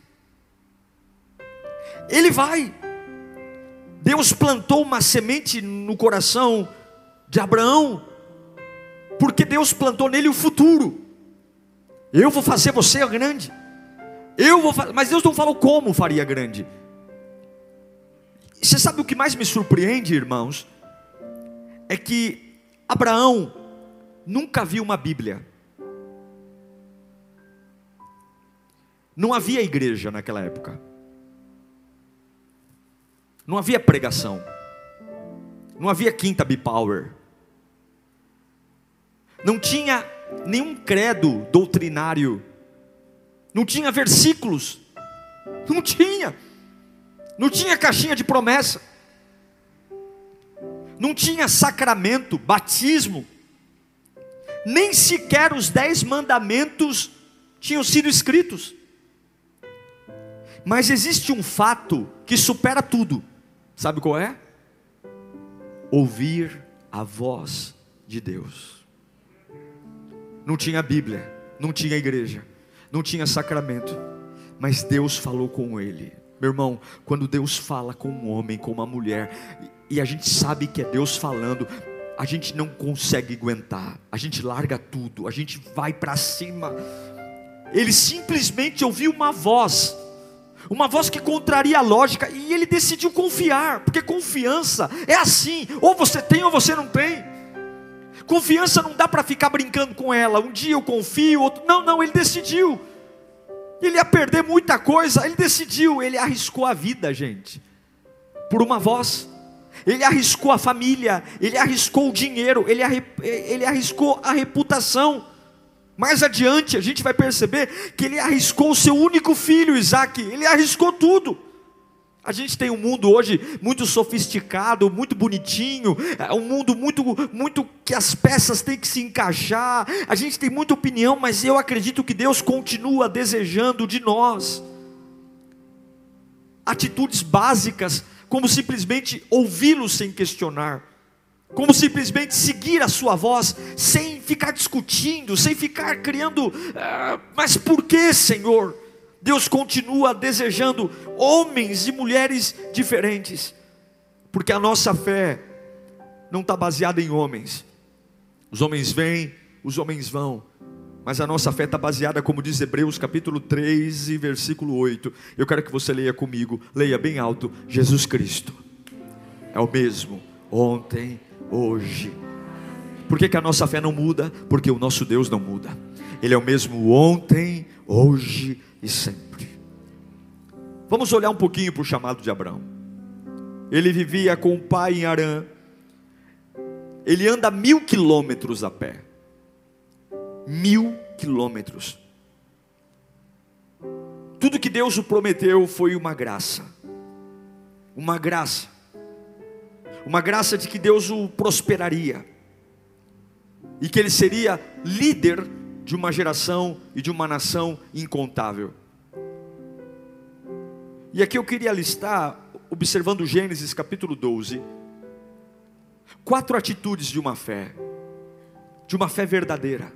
Ele 2.09 2.31
vai. 2.31 2.75
Deus 4.03 4.33
plantou 4.33 4.83
uma 4.83 5.01
semente 5.01 5.63
no 5.63 5.97
coração 5.97 6.69
de 7.29 7.39
Abraão, 7.39 8.05
porque 9.17 9.45
Deus 9.45 9.73
plantou 9.73 10.11
nele 10.11 10.29
o 10.29 10.33
futuro. 10.33 11.01
Eu 12.13 12.29
vou 12.29 12.43
fazer 12.43 12.73
você 12.73 13.07
grande. 13.07 13.53
Eu 14.37 14.61
vou 14.61 14.75
mas 14.93 15.09
Deus 15.09 15.23
não 15.23 15.33
falou 15.33 15.55
como 15.55 15.95
faria 15.95 16.25
grande. 16.25 16.67
você 18.61 18.77
sabe 18.77 19.01
o 19.01 19.05
que 19.05 19.15
mais 19.15 19.37
me 19.37 19.45
surpreende, 19.45 20.15
irmãos? 20.15 20.67
É 21.89 21.97
que 21.97 22.61
Abraão 22.89 23.55
nunca 24.27 24.65
viu 24.65 24.83
uma 24.83 24.97
Bíblia. 24.97 25.47
Não 29.17 29.33
havia 29.33 29.63
igreja 29.63 30.11
naquela 30.11 30.41
época. 30.41 30.92
Não 33.47 33.59
havia 33.59 33.81
pregação. 33.81 34.43
Não 35.79 35.89
havia 35.89 36.13
quinta 36.13 36.45
B-Power. 36.45 37.13
Não 39.45 39.59
tinha 39.59 40.05
nenhum 40.47 40.77
credo 40.77 41.47
doutrinário. 41.51 42.43
Não 43.53 43.65
tinha 43.65 43.91
versículos. 43.91 44.81
Não 45.69 45.83
tinha. 45.83 46.37
Não 47.37 47.51
tinha 47.51 47.77
caixinha 47.77 48.15
de 48.15 48.23
promessa. 48.23 48.81
Não 50.99 51.15
tinha 51.15 51.49
sacramento, 51.49 52.39
batismo. 52.39 53.27
Nem 54.65 54.93
sequer 54.93 55.53
os 55.53 55.69
dez 55.69 56.05
mandamentos 56.05 57.11
tinham 57.59 57.83
sido 57.83 58.09
escritos. 58.09 58.73
Mas 60.65 60.91
existe 60.91 61.33
um 61.33 61.43
fato 61.43 62.09
que 62.25 62.37
supera 62.37 62.81
tudo. 62.81 63.23
Sabe 63.77 64.01
qual 64.01 64.19
é? 64.19 64.37
Ouvir 65.91 66.63
a 66.91 67.03
voz 67.03 67.75
de 68.07 68.21
Deus. 68.21 68.87
Não 70.45 70.57
tinha 70.57 70.83
Bíblia, 70.83 71.33
não 71.59 71.73
tinha 71.73 71.97
igreja, 71.97 72.45
não 72.91 73.03
tinha 73.03 73.27
sacramento, 73.27 73.97
mas 74.59 74.83
Deus 74.83 75.17
falou 75.17 75.49
com 75.49 75.81
ele. 75.81 76.13
Meu 76.41 76.51
irmão, 76.51 76.81
quando 77.05 77.29
Deus 77.29 77.57
fala 77.57 77.95
com 77.95 78.09
um 78.09 78.29
homem, 78.29 78.59
com 78.59 78.73
uma 78.73 78.85
mulher, 78.85 79.31
e 79.89 80.01
a 80.01 80.05
gente 80.05 80.29
sabe 80.29 80.67
que 80.67 80.83
é 80.83 80.85
Deus 80.85 81.17
falando, 81.17 81.67
a 82.19 82.25
gente 82.25 82.57
não 82.57 82.69
consegue 82.69 83.35
aguentar, 83.35 83.99
a 84.11 84.17
gente 84.17 84.43
larga 84.43 84.77
tudo, 84.79 85.29
a 85.29 85.31
gente 85.31 85.63
vai 85.75 85.93
para 85.93 86.17
cima. 86.17 86.75
Ele 87.73 87.93
simplesmente 87.93 88.85
ouviu 88.85 89.13
uma 89.13 89.33
voz, 89.33 89.97
uma 90.71 90.89
voz 90.89 91.11
que 91.11 91.21
contraria 91.21 91.79
a 91.79 91.83
lógica, 91.83 92.29
e 92.31 92.53
ele 92.53 92.67
decidiu 92.67 93.11
confiar, 93.11 93.81
porque 93.81 94.01
confiança 94.01 94.91
é 95.07 95.15
assim: 95.15 95.67
ou 95.81 95.95
você 95.95 96.21
tem 96.21 96.43
ou 96.45 96.51
você 96.51 96.75
não 96.75 96.87
tem. 96.87 97.25
Confiança 98.27 98.83
não 98.83 98.95
dá 98.95 99.09
para 99.09 99.23
ficar 99.23 99.51
brincando 99.51 99.95
com 99.95 100.15
ela. 100.15 100.41
Um 100.41 100.53
dia 100.53 100.73
eu 100.73 100.83
confio, 100.83 101.43
outro. 101.43 101.65
Não, 101.67 101.85
não, 101.85 102.03
ele 102.03 102.13
decidiu. 102.13 102.81
Ele 103.81 103.97
ia 103.97 104.05
perder 104.05 104.45
muita 104.45 104.79
coisa, 104.79 105.27
ele 105.27 105.35
decidiu, 105.35 106.01
ele 106.01 106.17
arriscou 106.17 106.65
a 106.65 106.73
vida, 106.73 107.13
gente, 107.13 107.61
por 108.49 108.63
uma 108.63 108.79
voz. 108.79 109.29
Ele 109.85 110.05
arriscou 110.05 110.53
a 110.53 110.59
família, 110.59 111.25
ele 111.41 111.57
arriscou 111.57 112.11
o 112.11 112.13
dinheiro, 112.13 112.65
ele, 112.69 112.83
ele 113.23 113.65
arriscou 113.65 114.21
a 114.23 114.33
reputação. 114.33 115.27
Mais 115.97 116.23
adiante 116.23 116.77
a 116.77 116.81
gente 116.81 117.03
vai 117.03 117.13
perceber 117.13 117.93
que 117.97 118.07
ele 118.07 118.19
arriscou 118.19 118.71
o 118.71 118.77
seu 118.77 118.97
único 118.97 119.35
filho, 119.35 119.77
Isaac, 119.77 120.21
ele 120.21 120.47
arriscou 120.47 120.93
tudo. 120.93 121.39
A 122.25 122.31
gente 122.31 122.57
tem 122.57 122.71
um 122.71 122.77
mundo 122.77 123.11
hoje 123.11 123.59
muito 123.61 123.85
sofisticado, 123.85 124.89
muito 124.89 125.15
bonitinho, 125.15 125.97
é 126.17 126.33
um 126.33 126.41
mundo 126.41 126.75
muito, 126.77 127.05
muito 127.33 127.69
que 127.85 127.93
as 127.95 128.15
peças 128.15 128.63
têm 128.63 128.79
que 128.79 128.87
se 128.87 129.01
encaixar. 129.01 129.87
A 130.07 130.15
gente 130.15 130.39
tem 130.39 130.49
muita 130.49 130.73
opinião, 130.73 131.19
mas 131.19 131.45
eu 131.45 131.59
acredito 131.59 132.05
que 132.05 132.15
Deus 132.15 132.41
continua 132.41 133.09
desejando 133.09 133.87
de 133.87 133.99
nós 134.01 134.63
atitudes 136.65 137.23
básicas, 137.23 138.05
como 138.29 138.49
simplesmente 138.49 139.25
ouvi-lo 139.29 139.89
sem 139.89 140.13
questionar 140.13 140.93
como 141.55 141.73
simplesmente 141.75 142.35
seguir 142.35 142.83
a 142.83 142.89
sua 142.89 143.15
voz, 143.15 143.55
sem 143.77 144.12
ficar 144.33 144.51
discutindo, 144.51 145.37
sem 145.37 145.55
ficar 145.55 145.97
criando, 145.97 146.51
ah, 146.75 147.21
mas 147.37 147.59
por 147.59 147.83
que, 147.83 148.15
Senhor? 148.15 148.75
Deus 149.21 149.47
continua 149.47 150.15
desejando 150.15 150.91
homens 151.19 151.87
e 151.87 151.93
mulheres 151.93 152.57
diferentes, 152.73 153.55
porque 154.33 154.51
a 154.51 154.59
nossa 154.59 154.95
fé 154.95 155.39
não 156.31 156.41
está 156.41 156.57
baseada 156.57 157.03
em 157.03 157.11
homens, 157.11 157.63
os 158.51 158.63
homens 158.63 158.91
vêm, 158.91 159.35
os 159.63 159.77
homens 159.77 160.09
vão, 160.09 160.43
mas 161.05 161.21
a 161.21 161.27
nossa 161.27 161.53
fé 161.53 161.65
está 161.65 161.77
baseada, 161.77 162.23
como 162.23 162.43
diz 162.43 162.59
Hebreus 162.59 162.97
capítulo 162.97 163.39
3 163.39 164.09
e 164.09 164.17
versículo 164.17 164.75
8. 164.77 165.13
Eu 165.37 165.47
quero 165.47 165.63
que 165.63 165.71
você 165.71 165.93
leia 165.93 166.15
comigo, 166.15 166.59
leia 166.75 166.97
bem 166.97 167.19
alto: 167.19 167.53
Jesus 167.69 168.07
Cristo 168.07 168.55
é 169.53 169.61
o 169.61 169.71
mesmo 169.71 170.23
ontem, 170.51 171.21
hoje. 171.51 172.32
Por 173.13 173.19
que, 173.19 173.29
que 173.29 173.37
a 173.37 173.43
nossa 173.43 173.67
fé 173.67 173.79
não 173.79 173.93
muda? 173.93 174.33
Porque 174.49 174.71
o 174.71 174.79
nosso 174.79 175.05
Deus 175.05 175.29
não 175.29 175.39
muda. 175.39 175.69
Ele 176.23 176.33
é 176.33 176.39
o 176.39 176.43
mesmo 176.43 176.93
ontem, 176.93 177.67
hoje 177.87 178.63
e 178.83 178.89
sempre. 178.89 179.51
Vamos 180.89 181.13
olhar 181.13 181.29
um 181.29 181.35
pouquinho 181.35 181.71
para 181.75 181.83
o 181.83 181.85
chamado 181.85 182.23
de 182.23 182.31
Abraão. 182.31 182.63
Ele 183.71 183.93
vivia 183.93 184.35
com 184.35 184.55
o 184.55 184.59
pai 184.59 184.95
em 184.95 185.05
Arã. 185.05 185.45
Ele 187.05 187.29
anda 187.29 187.51
mil 187.51 187.83
quilômetros 187.83 188.65
a 188.65 188.71
pé. 188.71 189.05
Mil 190.49 190.97
quilômetros. 191.19 191.99
Tudo 194.41 194.59
que 194.59 194.71
Deus 194.71 194.97
o 194.97 195.05
prometeu 195.05 195.67
foi 195.67 195.95
uma 195.95 196.15
graça. 196.15 196.65
Uma 197.95 198.17
graça 198.17 198.73
uma 200.05 200.21
graça 200.21 200.59
de 200.59 200.67
que 200.69 200.79
Deus 200.79 201.11
o 201.11 201.29
prosperaria, 201.29 202.27
e 203.81 203.89
que 203.89 203.99
ele 203.99 204.11
seria 204.11 204.61
líder 204.85 205.47
de 205.85 205.97
uma 205.97 206.13
geração 206.13 206.81
e 206.95 207.03
de 207.03 207.11
uma 207.11 207.27
nação 207.27 207.79
incontável. 207.93 208.73
E 211.13 211.23
aqui 211.23 211.37
eu 211.37 211.45
queria 211.45 211.73
listar, 211.73 212.41
observando 212.71 213.27
Gênesis 213.27 213.75
capítulo 213.75 214.17
12, 214.17 214.63
quatro 216.25 216.57
atitudes 216.57 217.07
de 217.07 217.19
uma 217.19 217.37
fé, 217.37 217.75
de 218.87 218.97
uma 218.97 219.09
fé 219.09 219.27
verdadeira, 219.27 219.93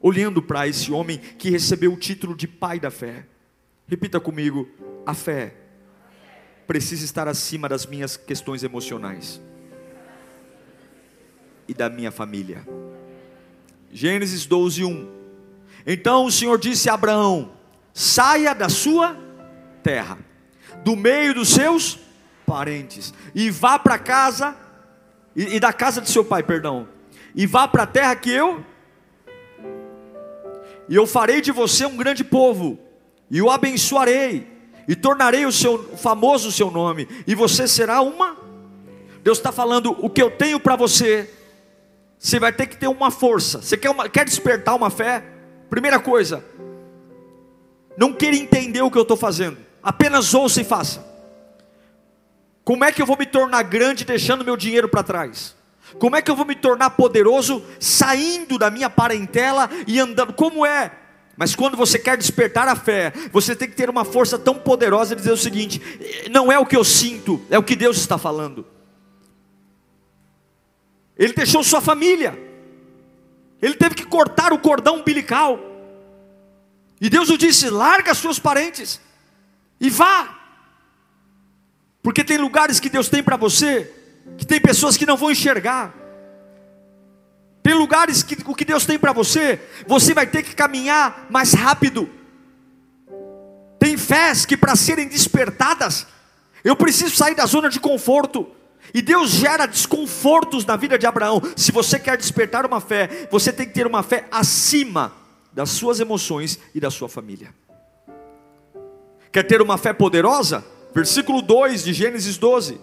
olhando 0.00 0.42
para 0.42 0.68
esse 0.68 0.92
homem 0.92 1.18
que 1.18 1.50
recebeu 1.50 1.92
o 1.92 1.96
título 1.96 2.36
de 2.36 2.46
pai 2.46 2.78
da 2.78 2.90
fé. 2.90 3.26
Repita 3.88 4.20
comigo: 4.20 4.68
a 5.04 5.14
fé 5.14 5.54
precisa 6.66 7.04
estar 7.04 7.26
acima 7.26 7.68
das 7.68 7.86
minhas 7.86 8.16
questões 8.16 8.62
emocionais 8.62 9.40
e 11.68 11.74
da 11.74 11.88
minha 11.88 12.10
família. 12.10 12.66
Gênesis 13.92 14.46
12, 14.46 14.84
1. 14.84 15.08
Então 15.86 16.26
o 16.26 16.32
Senhor 16.32 16.58
disse 16.58 16.88
a 16.88 16.94
Abraão: 16.94 17.52
saia 17.92 18.54
da 18.54 18.68
sua 18.68 19.16
terra, 19.82 20.18
do 20.84 20.96
meio 20.96 21.34
dos 21.34 21.50
seus 21.50 21.98
parentes, 22.46 23.12
e 23.34 23.50
vá 23.50 23.78
para 23.78 23.98
casa, 23.98 24.56
e, 25.34 25.56
e, 25.56 25.60
da 25.60 25.72
casa 25.72 26.00
de 26.00 26.10
seu 26.10 26.24
pai, 26.24 26.42
perdão, 26.42 26.88
e 27.34 27.46
vá 27.46 27.66
para 27.66 27.84
a 27.84 27.86
terra 27.86 28.14
que 28.14 28.30
eu, 28.30 28.64
e 30.88 30.94
eu 30.94 31.06
farei 31.06 31.40
de 31.40 31.52
você 31.52 31.86
um 31.86 31.96
grande 31.96 32.24
povo, 32.24 32.78
e 33.30 33.40
o 33.40 33.50
abençoarei, 33.50 34.46
e 34.86 34.96
tornarei 34.96 35.46
o 35.46 35.52
seu 35.52 35.96
famoso 35.96 36.48
o 36.48 36.52
seu 36.52 36.70
nome, 36.70 37.08
e 37.26 37.34
você 37.34 37.66
será 37.68 38.00
uma. 38.00 38.36
Deus 39.22 39.38
está 39.38 39.52
falando 39.52 39.96
o 40.04 40.10
que 40.10 40.20
eu 40.20 40.30
tenho 40.30 40.58
para 40.58 40.74
você. 40.74 41.30
Você 42.22 42.38
vai 42.38 42.52
ter 42.52 42.68
que 42.68 42.76
ter 42.76 42.86
uma 42.86 43.10
força. 43.10 43.60
Você 43.60 43.76
quer, 43.76 43.90
uma, 43.90 44.08
quer 44.08 44.24
despertar 44.24 44.76
uma 44.76 44.90
fé? 44.90 45.24
Primeira 45.68 45.98
coisa, 45.98 46.44
não 47.96 48.12
queira 48.12 48.36
entender 48.36 48.80
o 48.80 48.92
que 48.92 48.96
eu 48.96 49.02
estou 49.02 49.16
fazendo. 49.16 49.58
Apenas 49.82 50.32
ouça 50.32 50.60
e 50.60 50.64
faça. 50.64 51.04
Como 52.62 52.84
é 52.84 52.92
que 52.92 53.02
eu 53.02 53.06
vou 53.06 53.18
me 53.18 53.26
tornar 53.26 53.64
grande 53.64 54.04
deixando 54.04 54.44
meu 54.44 54.56
dinheiro 54.56 54.88
para 54.88 55.02
trás? 55.02 55.56
Como 55.98 56.14
é 56.14 56.22
que 56.22 56.30
eu 56.30 56.36
vou 56.36 56.46
me 56.46 56.54
tornar 56.54 56.90
poderoso 56.90 57.60
saindo 57.80 58.56
da 58.56 58.70
minha 58.70 58.88
parentela 58.88 59.68
e 59.88 59.98
andando? 59.98 60.32
Como 60.32 60.64
é 60.64 60.92
mas 61.34 61.56
quando 61.56 61.78
você 61.78 61.98
quer 61.98 62.16
despertar 62.16 62.68
a 62.68 62.76
fé, 62.76 63.10
você 63.32 63.56
tem 63.56 63.66
que 63.66 63.74
ter 63.74 63.88
uma 63.88 64.04
força 64.04 64.38
tão 64.38 64.54
poderosa 64.54 65.16
de 65.16 65.22
dizer 65.22 65.32
o 65.32 65.36
seguinte: 65.36 65.80
não 66.30 66.52
é 66.52 66.58
o 66.58 66.66
que 66.66 66.76
eu 66.76 66.84
sinto, 66.84 67.40
é 67.50 67.58
o 67.58 67.62
que 67.62 67.74
Deus 67.74 67.96
está 67.96 68.18
falando. 68.18 68.66
Ele 71.22 71.34
deixou 71.34 71.62
sua 71.62 71.80
família, 71.80 72.36
ele 73.60 73.74
teve 73.74 73.94
que 73.94 74.04
cortar 74.04 74.52
o 74.52 74.58
cordão 74.58 74.96
umbilical, 74.96 75.56
e 77.00 77.08
Deus 77.08 77.30
o 77.30 77.38
disse: 77.38 77.70
larga 77.70 78.12
seus 78.12 78.40
parentes 78.40 79.00
e 79.78 79.88
vá, 79.88 80.36
porque 82.02 82.24
tem 82.24 82.38
lugares 82.38 82.80
que 82.80 82.88
Deus 82.88 83.08
tem 83.08 83.22
para 83.22 83.36
você, 83.36 83.88
que 84.36 84.44
tem 84.44 84.60
pessoas 84.60 84.96
que 84.96 85.06
não 85.06 85.16
vão 85.16 85.30
enxergar. 85.30 85.94
Tem 87.62 87.74
lugares 87.74 88.24
que 88.24 88.36
o 88.44 88.54
que 88.56 88.64
Deus 88.64 88.84
tem 88.84 88.98
para 88.98 89.12
você, 89.12 89.60
você 89.86 90.12
vai 90.12 90.26
ter 90.26 90.42
que 90.42 90.56
caminhar 90.56 91.28
mais 91.30 91.52
rápido. 91.52 92.10
Tem 93.78 93.96
fés 93.96 94.44
que 94.44 94.56
para 94.56 94.74
serem 94.74 95.06
despertadas, 95.06 96.04
Eu 96.64 96.74
preciso 96.74 97.14
sair 97.14 97.36
da 97.36 97.46
zona 97.46 97.68
de 97.68 97.78
conforto. 97.78 98.61
E 98.92 99.00
Deus 99.00 99.30
gera 99.30 99.66
desconfortos 99.66 100.64
na 100.64 100.76
vida 100.76 100.98
de 100.98 101.06
Abraão. 101.06 101.40
Se 101.56 101.72
você 101.72 101.98
quer 101.98 102.16
despertar 102.16 102.66
uma 102.66 102.80
fé, 102.80 103.28
você 103.30 103.52
tem 103.52 103.66
que 103.66 103.74
ter 103.74 103.86
uma 103.86 104.02
fé 104.02 104.26
acima 104.30 105.12
das 105.52 105.70
suas 105.70 106.00
emoções 106.00 106.58
e 106.74 106.80
da 106.80 106.90
sua 106.90 107.08
família. 107.08 107.54
Quer 109.30 109.44
ter 109.44 109.62
uma 109.62 109.78
fé 109.78 109.92
poderosa? 109.92 110.64
Versículo 110.94 111.40
2 111.40 111.84
de 111.84 111.92
Gênesis 111.92 112.36
12: 112.36 112.78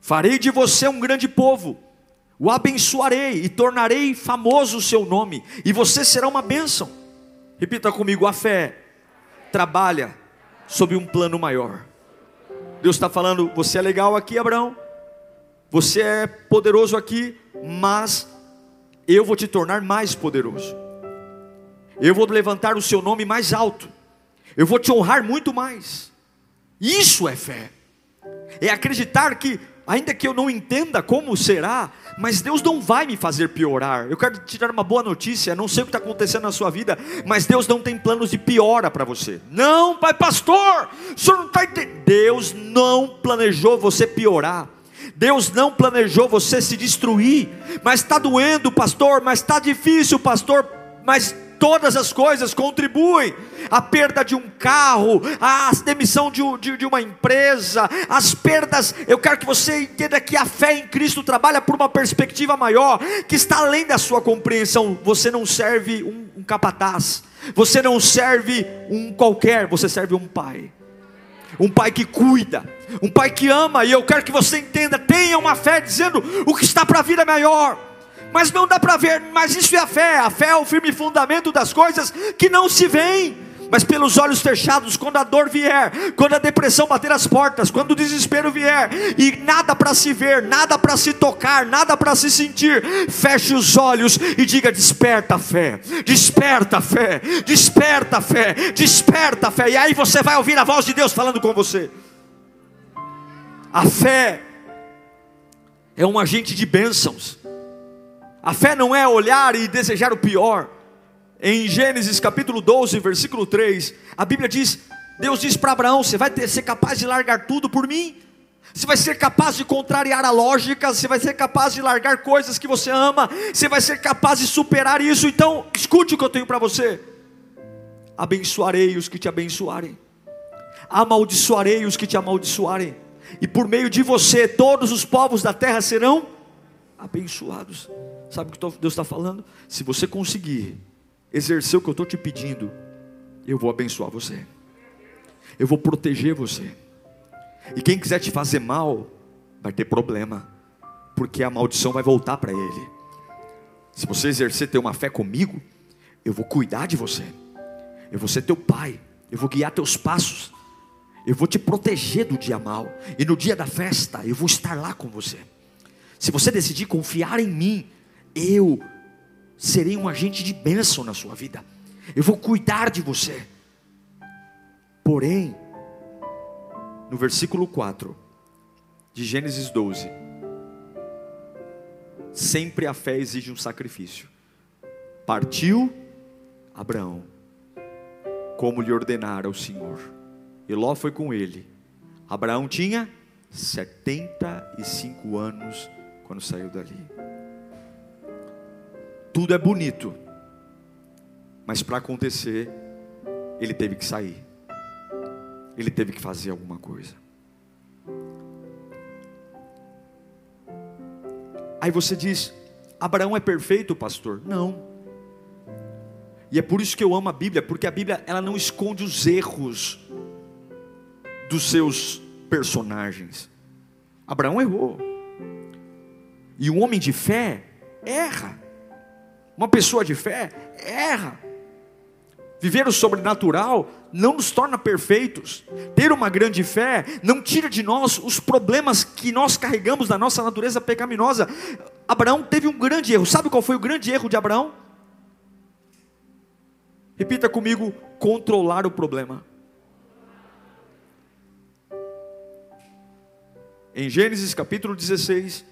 Farei 0.00 0.38
de 0.38 0.50
você 0.50 0.88
um 0.88 0.98
grande 0.98 1.28
povo, 1.28 1.78
o 2.38 2.50
abençoarei 2.50 3.44
e 3.44 3.48
tornarei 3.48 4.14
famoso 4.14 4.78
o 4.78 4.82
seu 4.82 5.04
nome, 5.04 5.42
e 5.64 5.72
você 5.72 6.04
será 6.04 6.26
uma 6.26 6.42
bênção. 6.42 6.90
Repita 7.58 7.92
comigo: 7.92 8.26
a 8.26 8.32
fé 8.32 8.78
trabalha 9.52 10.16
sob 10.66 10.96
um 10.96 11.06
plano 11.06 11.38
maior. 11.38 11.87
Deus 12.82 12.96
está 12.96 13.08
falando: 13.08 13.50
você 13.54 13.78
é 13.78 13.82
legal 13.82 14.16
aqui, 14.16 14.38
Abraão, 14.38 14.76
você 15.70 16.00
é 16.00 16.26
poderoso 16.26 16.96
aqui, 16.96 17.36
mas 17.64 18.28
eu 19.06 19.24
vou 19.24 19.36
te 19.36 19.46
tornar 19.46 19.82
mais 19.82 20.14
poderoso. 20.14 20.76
Eu 22.00 22.14
vou 22.14 22.26
levantar 22.30 22.76
o 22.76 22.82
seu 22.82 23.02
nome 23.02 23.24
mais 23.24 23.52
alto. 23.52 23.88
Eu 24.56 24.66
vou 24.66 24.78
te 24.78 24.92
honrar 24.92 25.22
muito 25.22 25.52
mais. 25.52 26.12
Isso 26.80 27.28
é 27.28 27.34
fé. 27.34 27.70
É 28.60 28.68
acreditar 28.70 29.34
que, 29.34 29.60
ainda 29.88 30.14
que 30.14 30.28
eu 30.28 30.34
não 30.34 30.50
entenda 30.50 31.02
como 31.02 31.36
será, 31.36 31.90
mas 32.18 32.42
Deus 32.42 32.60
não 32.62 32.80
vai 32.80 33.06
me 33.06 33.16
fazer 33.16 33.48
piorar. 33.48 34.06
Eu 34.10 34.16
quero 34.16 34.38
te 34.38 34.58
dar 34.58 34.70
uma 34.70 34.84
boa 34.84 35.02
notícia. 35.02 35.54
Não 35.54 35.66
sei 35.66 35.82
o 35.82 35.86
que 35.86 35.88
está 35.88 35.98
acontecendo 35.98 36.42
na 36.42 36.52
sua 36.52 36.70
vida, 36.70 36.98
mas 37.26 37.46
Deus 37.46 37.66
não 37.66 37.80
tem 37.80 37.98
planos 37.98 38.30
de 38.30 38.38
piora 38.38 38.90
para 38.90 39.04
você. 39.04 39.40
Não, 39.50 39.96
pai 39.96 40.12
pastor, 40.12 40.88
o 41.16 41.18
senhor 41.18 41.38
não 41.38 41.46
está 41.46 41.64
entendendo. 41.64 42.04
Deus 42.04 42.54
não 42.54 43.08
planejou 43.08 43.78
você 43.78 44.06
piorar. 44.06 44.68
Deus 45.14 45.52
não 45.52 45.70
planejou 45.70 46.28
você 46.28 46.60
se 46.62 46.76
destruir, 46.76 47.48
mas 47.82 48.00
está 48.00 48.18
doendo, 48.18 48.70
pastor, 48.70 49.20
mas 49.20 49.40
está 49.40 49.58
difícil, 49.58 50.18
pastor, 50.18 50.64
mas 51.08 51.34
todas 51.58 51.96
as 51.96 52.12
coisas 52.12 52.52
contribuem. 52.52 53.34
A 53.70 53.80
perda 53.80 54.22
de 54.22 54.34
um 54.34 54.42
carro, 54.58 55.22
a 55.40 55.70
demissão 55.82 56.30
de, 56.30 56.42
de, 56.60 56.76
de, 56.76 56.84
uma 56.84 57.00
empresa, 57.00 57.88
as 58.10 58.34
perdas. 58.34 58.94
Eu 59.06 59.18
quero 59.18 59.38
que 59.38 59.46
você 59.46 59.80
entenda 59.84 60.20
que 60.20 60.36
a 60.36 60.44
fé 60.44 60.74
em 60.74 60.86
Cristo 60.86 61.22
trabalha 61.22 61.62
por 61.62 61.74
uma 61.76 61.88
perspectiva 61.88 62.58
maior, 62.58 62.98
que 63.26 63.36
está 63.36 63.60
além 63.60 63.86
da 63.86 63.96
sua 63.96 64.20
compreensão. 64.20 64.98
Você 65.02 65.30
não 65.30 65.46
serve 65.46 66.02
um, 66.02 66.40
um 66.40 66.42
capataz, 66.42 67.22
você 67.54 67.80
não 67.80 67.98
serve 67.98 68.66
um 68.90 69.10
qualquer, 69.14 69.66
você 69.66 69.88
serve 69.88 70.14
um 70.14 70.26
pai 70.26 70.70
um 71.58 71.68
pai 71.68 71.90
que 71.90 72.04
cuida, 72.04 72.62
um 73.02 73.08
pai 73.08 73.30
que 73.30 73.48
ama, 73.48 73.84
e 73.84 73.90
eu 73.90 74.04
quero 74.04 74.22
que 74.22 74.30
você 74.30 74.58
entenda, 74.58 74.98
tenha 74.98 75.38
uma 75.38 75.56
fé 75.56 75.80
dizendo 75.80 76.22
o 76.46 76.54
que 76.54 76.62
está 76.62 76.84
para 76.84 77.00
vir 77.00 77.18
é 77.18 77.24
maior. 77.24 77.88
Mas 78.32 78.52
não 78.52 78.66
dá 78.66 78.78
para 78.78 78.96
ver, 78.96 79.20
mas 79.32 79.56
isso 79.56 79.74
é 79.74 79.78
a 79.78 79.86
fé. 79.86 80.18
A 80.18 80.30
fé 80.30 80.48
é 80.48 80.56
o 80.56 80.64
firme 80.64 80.92
fundamento 80.92 81.50
das 81.50 81.72
coisas 81.72 82.12
que 82.36 82.48
não 82.48 82.68
se 82.68 82.86
veem 82.86 83.48
mas 83.70 83.84
pelos 83.84 84.16
olhos 84.16 84.40
fechados, 84.40 84.96
quando 84.96 85.16
a 85.16 85.24
dor 85.24 85.48
vier, 85.48 86.12
quando 86.16 86.34
a 86.34 86.38
depressão 86.38 86.86
bater 86.86 87.12
as 87.12 87.26
portas, 87.26 87.70
quando 87.70 87.92
o 87.92 87.94
desespero 87.94 88.50
vier, 88.50 88.90
e 89.18 89.36
nada 89.36 89.74
para 89.76 89.94
se 89.94 90.12
ver, 90.12 90.42
nada 90.42 90.78
para 90.78 90.96
se 90.96 91.12
tocar, 91.12 91.66
nada 91.66 91.96
para 91.96 92.14
se 92.16 92.30
sentir, 92.30 92.82
feche 93.10 93.54
os 93.54 93.76
olhos 93.76 94.16
e 94.16 94.46
diga: 94.46 94.72
desperta 94.72 95.34
a 95.34 95.38
fé, 95.38 95.80
desperta 96.04 96.78
a 96.78 96.80
fé, 96.80 97.20
desperta 97.44 98.18
a 98.18 98.20
fé, 98.20 98.54
desperta 98.72 99.48
a 99.48 99.50
fé, 99.50 99.70
e 99.70 99.76
aí 99.76 99.94
você 99.94 100.22
vai 100.22 100.36
ouvir 100.36 100.56
a 100.58 100.64
voz 100.64 100.84
de 100.84 100.94
Deus 100.94 101.12
falando 101.12 101.40
com 101.40 101.52
você. 101.52 101.90
A 103.72 103.84
fé 103.84 104.40
é 105.94 106.06
um 106.06 106.18
agente 106.18 106.54
de 106.54 106.64
bênçãos, 106.64 107.37
a 108.48 108.54
fé 108.54 108.74
não 108.74 108.96
é 108.96 109.06
olhar 109.06 109.54
e 109.54 109.68
desejar 109.68 110.10
o 110.10 110.16
pior. 110.16 110.70
Em 111.38 111.68
Gênesis 111.68 112.18
capítulo 112.18 112.62
12, 112.62 112.98
versículo 112.98 113.44
3, 113.44 113.92
a 114.16 114.24
Bíblia 114.24 114.48
diz: 114.48 114.78
Deus 115.20 115.38
diz 115.38 115.54
para 115.54 115.72
Abraão: 115.72 116.02
Você 116.02 116.16
vai 116.16 116.30
ter, 116.30 116.48
ser 116.48 116.62
capaz 116.62 116.98
de 116.98 117.06
largar 117.06 117.46
tudo 117.46 117.68
por 117.68 117.86
mim? 117.86 118.16
Você 118.72 118.86
vai 118.86 118.96
ser 118.96 119.16
capaz 119.16 119.54
de 119.54 119.66
contrariar 119.66 120.24
a 120.24 120.30
lógica, 120.30 120.94
você 120.94 121.06
vai 121.06 121.20
ser 121.20 121.34
capaz 121.34 121.74
de 121.74 121.82
largar 121.82 122.22
coisas 122.22 122.58
que 122.58 122.66
você 122.66 122.90
ama, 122.90 123.28
você 123.52 123.68
vai 123.68 123.82
ser 123.82 124.00
capaz 124.00 124.38
de 124.38 124.46
superar 124.46 125.02
isso. 125.02 125.26
Então, 125.26 125.66
escute 125.74 126.14
o 126.14 126.16
que 126.16 126.24
eu 126.24 126.30
tenho 126.30 126.46
para 126.46 126.58
você: 126.58 126.98
abençoarei 128.16 128.96
os 128.96 129.10
que 129.10 129.18
te 129.18 129.28
abençoarem, 129.28 129.98
amaldiçoarei 130.88 131.84
os 131.84 131.98
que 131.98 132.06
te 132.06 132.16
amaldiçoarem, 132.16 132.96
e 133.42 133.46
por 133.46 133.68
meio 133.68 133.90
de 133.90 134.02
você, 134.02 134.48
todos 134.48 134.90
os 134.90 135.04
povos 135.04 135.42
da 135.42 135.52
terra 135.52 135.82
serão 135.82 136.37
abençoados. 136.98 137.88
Sabe 138.28 138.50
o 138.50 138.52
que 138.52 138.80
Deus 138.80 138.92
está 138.92 139.04
falando? 139.04 139.44
Se 139.68 139.82
você 139.84 140.06
conseguir 140.06 140.76
exercer 141.32 141.78
o 141.78 141.82
que 141.82 141.88
eu 141.88 141.92
estou 141.92 142.06
te 142.06 142.16
pedindo, 142.16 142.70
eu 143.46 143.58
vou 143.58 143.70
abençoar 143.70 144.10
você, 144.10 144.44
eu 145.58 145.66
vou 145.66 145.78
proteger 145.78 146.34
você. 146.34 146.70
E 147.76 147.82
quem 147.82 147.98
quiser 147.98 148.18
te 148.18 148.30
fazer 148.30 148.58
mal, 148.58 149.06
vai 149.62 149.72
ter 149.72 149.84
problema, 149.84 150.48
porque 151.14 151.42
a 151.42 151.50
maldição 151.50 151.92
vai 151.92 152.02
voltar 152.02 152.36
para 152.36 152.52
ele. 152.52 152.88
Se 153.92 154.06
você 154.06 154.28
exercer 154.28 154.68
ter 154.68 154.78
uma 154.78 154.94
fé 154.94 155.08
comigo, 155.08 155.60
eu 156.24 156.32
vou 156.32 156.44
cuidar 156.44 156.86
de 156.86 156.96
você, 156.96 157.24
eu 158.10 158.18
vou 158.18 158.28
ser 158.28 158.42
teu 158.42 158.56
pai, 158.56 159.00
eu 159.30 159.38
vou 159.38 159.48
guiar 159.48 159.70
teus 159.70 159.96
passos, 159.96 160.52
eu 161.26 161.34
vou 161.34 161.46
te 161.46 161.58
proteger 161.58 162.24
do 162.26 162.38
dia 162.38 162.58
mal, 162.58 162.86
e 163.18 163.24
no 163.24 163.36
dia 163.36 163.56
da 163.56 163.66
festa 163.66 164.24
eu 164.24 164.34
vou 164.34 164.46
estar 164.46 164.74
lá 164.74 164.94
com 164.94 165.08
você. 165.08 165.38
Se 166.18 166.30
você 166.30 166.50
decidir 166.50 166.86
confiar 166.86 167.38
em 167.38 167.48
mim, 167.48 167.90
eu 168.34 168.80
serei 169.56 169.96
um 169.96 170.08
agente 170.08 170.42
de 170.42 170.52
bênção 170.52 171.04
na 171.04 171.14
sua 171.14 171.34
vida. 171.34 171.64
Eu 172.14 172.22
vou 172.22 172.36
cuidar 172.36 172.90
de 172.90 173.00
você. 173.02 173.46
Porém, 175.04 175.54
no 177.10 177.16
versículo 177.16 177.66
4 177.66 178.16
de 179.12 179.24
Gênesis 179.24 179.70
12, 179.70 180.10
sempre 182.32 182.86
a 182.86 182.94
fé 182.94 183.16
exige 183.18 183.50
um 183.52 183.56
sacrifício. 183.56 184.28
Partiu 185.26 185.92
Abraão, 186.74 187.24
como 188.56 188.82
lhe 188.82 188.92
ordenara 188.92 189.48
o 189.48 189.54
Senhor. 189.54 189.98
E 190.68 190.74
Ló 190.74 190.94
foi 190.94 191.10
com 191.10 191.32
ele. 191.32 191.66
Abraão 192.28 192.68
tinha 192.68 193.08
75 193.50 195.38
anos 195.38 195.88
quando 196.28 196.40
saiu 196.40 196.70
dali 196.70 196.96
tudo 199.38 199.54
é 199.54 199.58
bonito, 199.58 200.12
mas 201.64 201.80
para 201.80 201.98
acontecer, 201.98 202.68
ele 203.60 203.72
teve 203.72 203.94
que 203.94 204.04
sair, 204.04 204.44
ele 205.76 205.92
teve 205.92 206.10
que 206.10 206.20
fazer 206.20 206.50
alguma 206.50 206.76
coisa. 206.76 207.14
Aí 211.80 211.92
você 211.92 212.16
diz: 212.16 212.52
Abraão 212.98 213.36
é 213.36 213.38
perfeito, 213.38 213.94
pastor? 213.94 214.42
Não. 214.44 214.82
E 216.50 216.58
é 216.58 216.62
por 216.62 216.80
isso 216.80 216.96
que 216.96 217.04
eu 217.04 217.14
amo 217.14 217.28
a 217.28 217.32
Bíblia, 217.32 217.62
porque 217.62 217.86
a 217.86 217.92
Bíblia 217.92 218.24
ela 218.26 218.42
não 218.42 218.56
esconde 218.56 219.04
os 219.04 219.24
erros 219.24 220.04
dos 221.48 221.70
seus 221.70 222.20
personagens. 222.50 223.48
Abraão 224.26 224.60
errou. 224.60 224.98
E 226.58 226.70
um 226.70 226.82
homem 226.82 226.98
de 226.98 227.12
fé 227.12 227.62
erra. 228.04 228.58
Uma 229.56 229.68
pessoa 229.68 230.04
de 230.04 230.14
fé 230.14 230.50
erra. 230.84 231.38
Viver 232.60 232.88
o 232.88 232.92
sobrenatural 232.92 233.88
não 234.12 234.34
nos 234.34 234.50
torna 234.50 234.76
perfeitos. 234.76 235.64
Ter 235.94 236.10
uma 236.10 236.28
grande 236.28 236.64
fé 236.64 237.04
não 237.22 237.40
tira 237.40 237.70
de 237.70 237.82
nós 237.82 238.18
os 238.18 238.40
problemas 238.40 239.04
que 239.04 239.30
nós 239.30 239.56
carregamos 239.56 240.08
da 240.08 240.18
nossa 240.18 240.42
natureza 240.42 240.80
pecaminosa. 240.80 241.48
Abraão 242.06 242.42
teve 242.42 242.66
um 242.66 242.76
grande 242.76 243.12
erro. 243.12 243.24
Sabe 243.24 243.48
qual 243.48 243.62
foi 243.62 243.76
o 243.76 243.80
grande 243.80 244.10
erro 244.10 244.28
de 244.28 244.36
Abraão? 244.36 244.74
Repita 247.16 247.48
comigo: 247.48 247.92
controlar 248.18 248.86
o 248.86 248.90
problema. 248.90 249.44
Em 253.94 254.08
Gênesis 254.08 254.54
capítulo 254.54 254.94
16, 254.94 255.64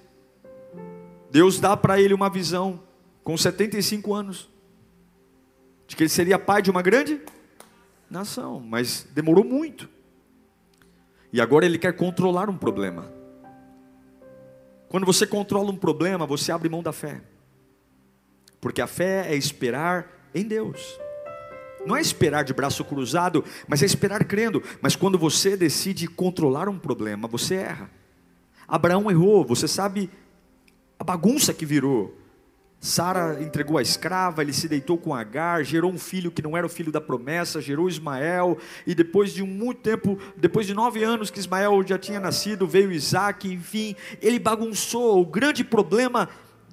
Deus 1.37 1.61
dá 1.61 1.77
para 1.77 2.01
ele 2.01 2.15
uma 2.15 2.31
visão 2.31 2.81
com 3.23 3.37
75 3.37 4.15
anos, 4.15 4.49
de 5.87 5.95
que 5.95 6.03
ele 6.03 6.09
seria 6.09 6.39
pai 6.39 6.63
de 6.63 6.71
uma 6.71 6.81
grande 6.81 7.21
nação, 8.09 8.59
mas 8.59 9.07
demorou 9.13 9.45
muito. 9.45 9.87
E 11.31 11.39
agora 11.39 11.67
ele 11.67 11.77
quer 11.77 11.93
controlar 11.93 12.49
um 12.49 12.57
problema. 12.57 13.13
Quando 14.89 15.05
você 15.05 15.27
controla 15.27 15.71
um 15.71 15.77
problema, 15.77 16.25
você 16.25 16.51
abre 16.51 16.71
mão 16.71 16.83
da 16.83 16.91
fé. 16.91 17.21
Porque 18.59 18.81
a 18.81 18.87
fé 18.87 19.27
é 19.31 19.37
esperar 19.37 20.31
em 20.35 20.43
Deus. 20.43 20.99
Não 21.85 21.95
é 21.95 22.01
esperar 22.01 22.45
de 22.45 22.55
braço 22.55 22.83
cruzado, 22.83 23.45
mas 23.69 23.83
é 23.83 23.85
esperar 23.85 24.25
crendo. 24.25 24.63
Mas 24.81 24.97
quando 24.97 25.19
você 25.19 25.55
decide 25.55 26.09
controlar 26.09 26.67
um 26.67 26.79
problema, 26.79 27.29
você 27.29 27.57
erra. 27.57 27.91
Abraão 28.67 29.11
errou, 29.11 29.45
você 29.45 29.69
sabe 29.69 30.11
a 30.99 31.05
bagunça 31.05 31.53
que 31.53 31.67
virou. 31.67 32.17
Sara 32.79 33.43
entregou 33.43 33.79
a 33.79 33.83
escrava, 33.83 34.43
ele 34.43 34.53
se 34.53 34.69
deitou 34.69 34.97
com 34.99 35.15
Agar, 35.15 35.65
gerou 35.65 35.91
um 35.91 35.99
filho 35.99 36.31
que 36.31 36.43
não 36.43 36.57
era 36.57 36.67
o 36.67 36.71
filho 36.71 36.93
da 36.93 37.01
promessa, 37.01 37.61
gerou 37.61 37.89
Ismael, 37.89 38.59
e 38.87 38.95
depois 38.95 39.33
de 39.33 39.43
muito 39.43 39.81
tempo, 39.81 40.19
depois 40.37 40.67
de 40.67 40.75
nove 40.75 41.03
anos 41.03 41.31
que 41.31 41.39
Ismael 41.39 41.83
já 41.87 41.99
tinha 41.99 42.21
nascido, 42.21 42.67
veio 42.67 42.93
Isaac, 42.93 43.49
enfim, 43.49 43.97
ele 44.21 44.39
bagunçou. 44.39 45.21
O 45.21 45.27
grande 45.27 45.65
problema 45.65 46.29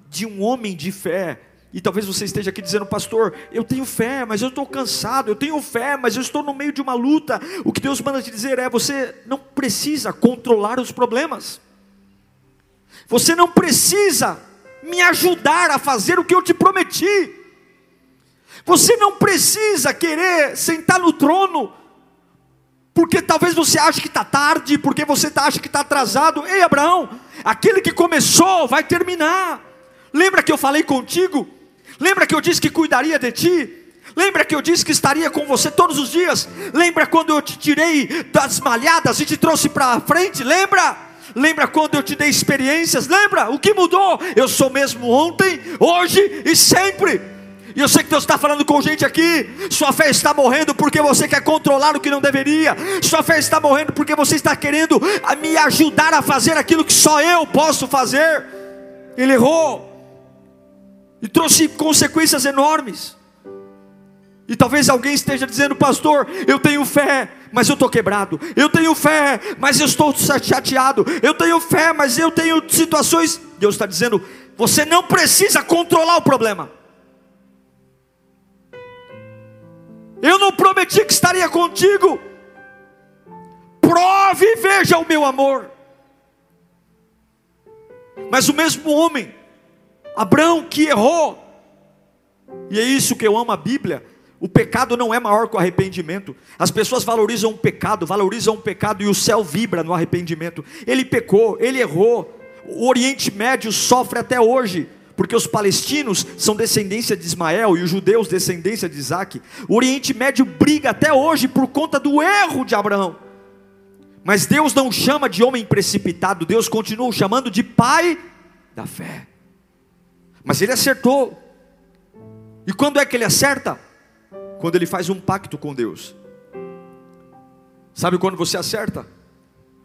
de 0.08 0.26
um 0.26 0.42
homem 0.42 0.76
de 0.76 0.92
fé, 0.92 1.40
e 1.72 1.80
talvez 1.80 2.06
você 2.06 2.24
esteja 2.24 2.50
aqui 2.50 2.62
dizendo, 2.62 2.86
pastor, 2.86 3.34
eu 3.50 3.64
tenho 3.64 3.84
fé, 3.84 4.24
mas 4.24 4.40
eu 4.40 4.48
estou 4.48 4.64
cansado, 4.64 5.28
eu 5.28 5.34
tenho 5.34 5.60
fé, 5.60 5.96
mas 5.96 6.14
eu 6.14 6.22
estou 6.22 6.40
no 6.40 6.54
meio 6.54 6.72
de 6.72 6.80
uma 6.80 6.94
luta. 6.94 7.40
O 7.64 7.72
que 7.72 7.80
Deus 7.80 8.00
manda 8.00 8.22
te 8.22 8.30
dizer 8.30 8.60
é: 8.60 8.70
você 8.70 9.12
não 9.26 9.38
precisa 9.38 10.12
controlar 10.12 10.78
os 10.78 10.92
problemas, 10.92 11.60
você 13.08 13.34
não 13.34 13.48
precisa 13.48 14.38
me 14.82 15.00
ajudar 15.02 15.70
a 15.70 15.78
fazer 15.78 16.18
o 16.18 16.24
que 16.24 16.34
eu 16.34 16.42
te 16.42 16.54
prometi. 16.54 17.32
Você 18.64 18.96
não 18.96 19.12
precisa 19.12 19.92
querer 19.92 20.56
sentar 20.56 20.98
no 20.98 21.12
trono, 21.12 21.72
porque 22.94 23.20
talvez 23.20 23.54
você 23.54 23.78
ache 23.78 24.00
que 24.00 24.08
está 24.08 24.24
tarde, 24.24 24.78
porque 24.78 25.04
você 25.04 25.30
acha 25.34 25.58
que 25.58 25.66
está 25.66 25.80
atrasado. 25.80 26.46
Ei, 26.46 26.62
Abraão, 26.62 27.08
aquele 27.44 27.80
que 27.80 27.92
começou 27.92 28.66
vai 28.68 28.84
terminar. 28.84 29.60
Lembra 30.12 30.42
que 30.42 30.52
eu 30.52 30.56
falei 30.56 30.82
contigo? 30.82 31.48
Lembra 31.98 32.26
que 32.26 32.34
eu 32.34 32.40
disse 32.40 32.60
que 32.60 32.70
cuidaria 32.70 33.18
de 33.18 33.32
ti? 33.32 33.84
Lembra 34.14 34.44
que 34.44 34.54
eu 34.54 34.62
disse 34.62 34.84
que 34.84 34.92
estaria 34.92 35.28
com 35.30 35.44
você 35.44 35.70
todos 35.70 35.98
os 35.98 36.10
dias? 36.10 36.48
Lembra 36.72 37.06
quando 37.06 37.30
eu 37.30 37.42
te 37.42 37.58
tirei 37.58 38.06
das 38.32 38.60
malhadas 38.60 39.18
e 39.18 39.26
te 39.26 39.36
trouxe 39.36 39.68
para 39.68 40.00
frente? 40.00 40.44
Lembra? 40.44 40.96
Lembra 41.34 41.66
quando 41.66 41.94
eu 41.96 42.02
te 42.02 42.14
dei 42.14 42.28
experiências? 42.28 43.08
Lembra? 43.08 43.50
O 43.50 43.58
que 43.58 43.74
mudou? 43.74 44.20
Eu 44.36 44.48
sou 44.48 44.70
mesmo 44.70 45.10
ontem, 45.10 45.60
hoje 45.80 46.42
e 46.44 46.54
sempre. 46.54 47.20
E 47.76 47.80
eu 47.80 47.88
sei 47.88 48.04
que 48.04 48.10
Deus 48.10 48.22
está 48.22 48.38
falando 48.38 48.64
com 48.64 48.80
gente 48.80 49.04
aqui. 49.04 49.50
Sua 49.68 49.92
fé 49.92 50.08
está 50.08 50.32
morrendo 50.32 50.74
porque 50.74 51.02
você 51.02 51.26
quer 51.26 51.40
controlar 51.40 51.96
o 51.96 52.00
que 52.00 52.10
não 52.10 52.20
deveria. 52.20 52.76
Sua 53.02 53.22
fé 53.22 53.38
está 53.38 53.58
morrendo 53.58 53.92
porque 53.92 54.14
você 54.14 54.36
está 54.36 54.54
querendo 54.54 55.00
me 55.40 55.56
ajudar 55.56 56.14
a 56.14 56.22
fazer 56.22 56.56
aquilo 56.56 56.84
que 56.84 56.92
só 56.92 57.20
eu 57.20 57.44
posso 57.46 57.88
fazer. 57.88 58.46
Ele 59.16 59.32
errou 59.32 59.90
e 61.20 61.28
trouxe 61.28 61.68
consequências 61.68 62.44
enormes. 62.44 63.16
E 64.46 64.54
talvez 64.54 64.90
alguém 64.90 65.14
esteja 65.14 65.46
dizendo, 65.46 65.74
pastor, 65.74 66.28
eu 66.46 66.58
tenho 66.58 66.84
fé, 66.84 67.30
mas 67.50 67.68
eu 67.68 67.74
estou 67.74 67.88
quebrado. 67.88 68.38
Eu 68.54 68.68
tenho 68.68 68.94
fé, 68.94 69.40
mas 69.58 69.80
eu 69.80 69.86
estou 69.86 70.14
chateado. 70.14 71.04
Eu 71.22 71.32
tenho 71.32 71.58
fé, 71.60 71.94
mas 71.94 72.18
eu 72.18 72.30
tenho 72.30 72.62
situações. 72.68 73.40
Deus 73.58 73.74
está 73.74 73.86
dizendo, 73.86 74.22
você 74.54 74.84
não 74.84 75.02
precisa 75.02 75.62
controlar 75.62 76.18
o 76.18 76.22
problema. 76.22 76.70
Eu 80.20 80.38
não 80.38 80.52
prometi 80.52 81.02
que 81.04 81.12
estaria 81.12 81.48
contigo. 81.48 82.20
Prove 83.80 84.44
e 84.44 84.56
veja 84.56 84.98
o 84.98 85.08
meu 85.08 85.24
amor. 85.24 85.70
Mas 88.30 88.48
o 88.48 88.54
mesmo 88.54 88.90
homem, 88.90 89.34
Abraão, 90.14 90.64
que 90.64 90.84
errou, 90.84 91.42
e 92.70 92.78
é 92.78 92.82
isso 92.82 93.16
que 93.16 93.26
eu 93.26 93.36
amo 93.36 93.52
a 93.52 93.56
Bíblia 93.56 94.13
o 94.44 94.48
pecado 94.48 94.94
não 94.94 95.14
é 95.14 95.18
maior 95.18 95.48
que 95.48 95.56
o 95.56 95.58
arrependimento. 95.58 96.36
As 96.58 96.70
pessoas 96.70 97.02
valorizam 97.02 97.52
o 97.52 97.56
pecado, 97.56 98.06
valorizam 98.06 98.52
o 98.52 98.60
pecado 98.60 99.02
e 99.02 99.06
o 99.06 99.14
céu 99.14 99.42
vibra 99.42 99.82
no 99.82 99.94
arrependimento. 99.94 100.62
Ele 100.86 101.02
pecou, 101.02 101.56
ele 101.58 101.80
errou. 101.80 102.38
O 102.66 102.86
Oriente 102.86 103.32
Médio 103.32 103.72
sofre 103.72 104.18
até 104.18 104.38
hoje, 104.38 104.86
porque 105.16 105.34
os 105.34 105.46
palestinos 105.46 106.26
são 106.36 106.54
descendência 106.54 107.16
de 107.16 107.24
Ismael 107.24 107.74
e 107.78 107.82
os 107.82 107.88
judeus 107.88 108.28
descendência 108.28 108.86
de 108.86 108.98
Isaac. 108.98 109.40
O 109.66 109.76
Oriente 109.76 110.12
Médio 110.12 110.44
briga 110.44 110.90
até 110.90 111.10
hoje 111.10 111.48
por 111.48 111.66
conta 111.68 111.98
do 111.98 112.20
erro 112.20 112.66
de 112.66 112.74
Abraão. 112.74 113.16
Mas 114.22 114.44
Deus 114.44 114.74
não 114.74 114.92
chama 114.92 115.26
de 115.26 115.42
homem 115.42 115.64
precipitado, 115.64 116.44
Deus 116.44 116.68
continua 116.68 117.10
chamando 117.12 117.50
de 117.50 117.62
pai 117.62 118.18
da 118.76 118.84
fé. 118.84 119.26
Mas 120.44 120.60
ele 120.60 120.72
acertou. 120.72 121.32
E 122.66 122.74
quando 122.74 123.00
é 123.00 123.06
que 123.06 123.16
ele 123.16 123.24
acerta? 123.24 123.82
Quando 124.60 124.76
ele 124.76 124.86
faz 124.86 125.08
um 125.08 125.20
pacto 125.20 125.58
com 125.58 125.74
Deus. 125.74 126.14
Sabe 127.94 128.18
quando 128.18 128.36
você 128.36 128.56
acerta? 128.56 129.06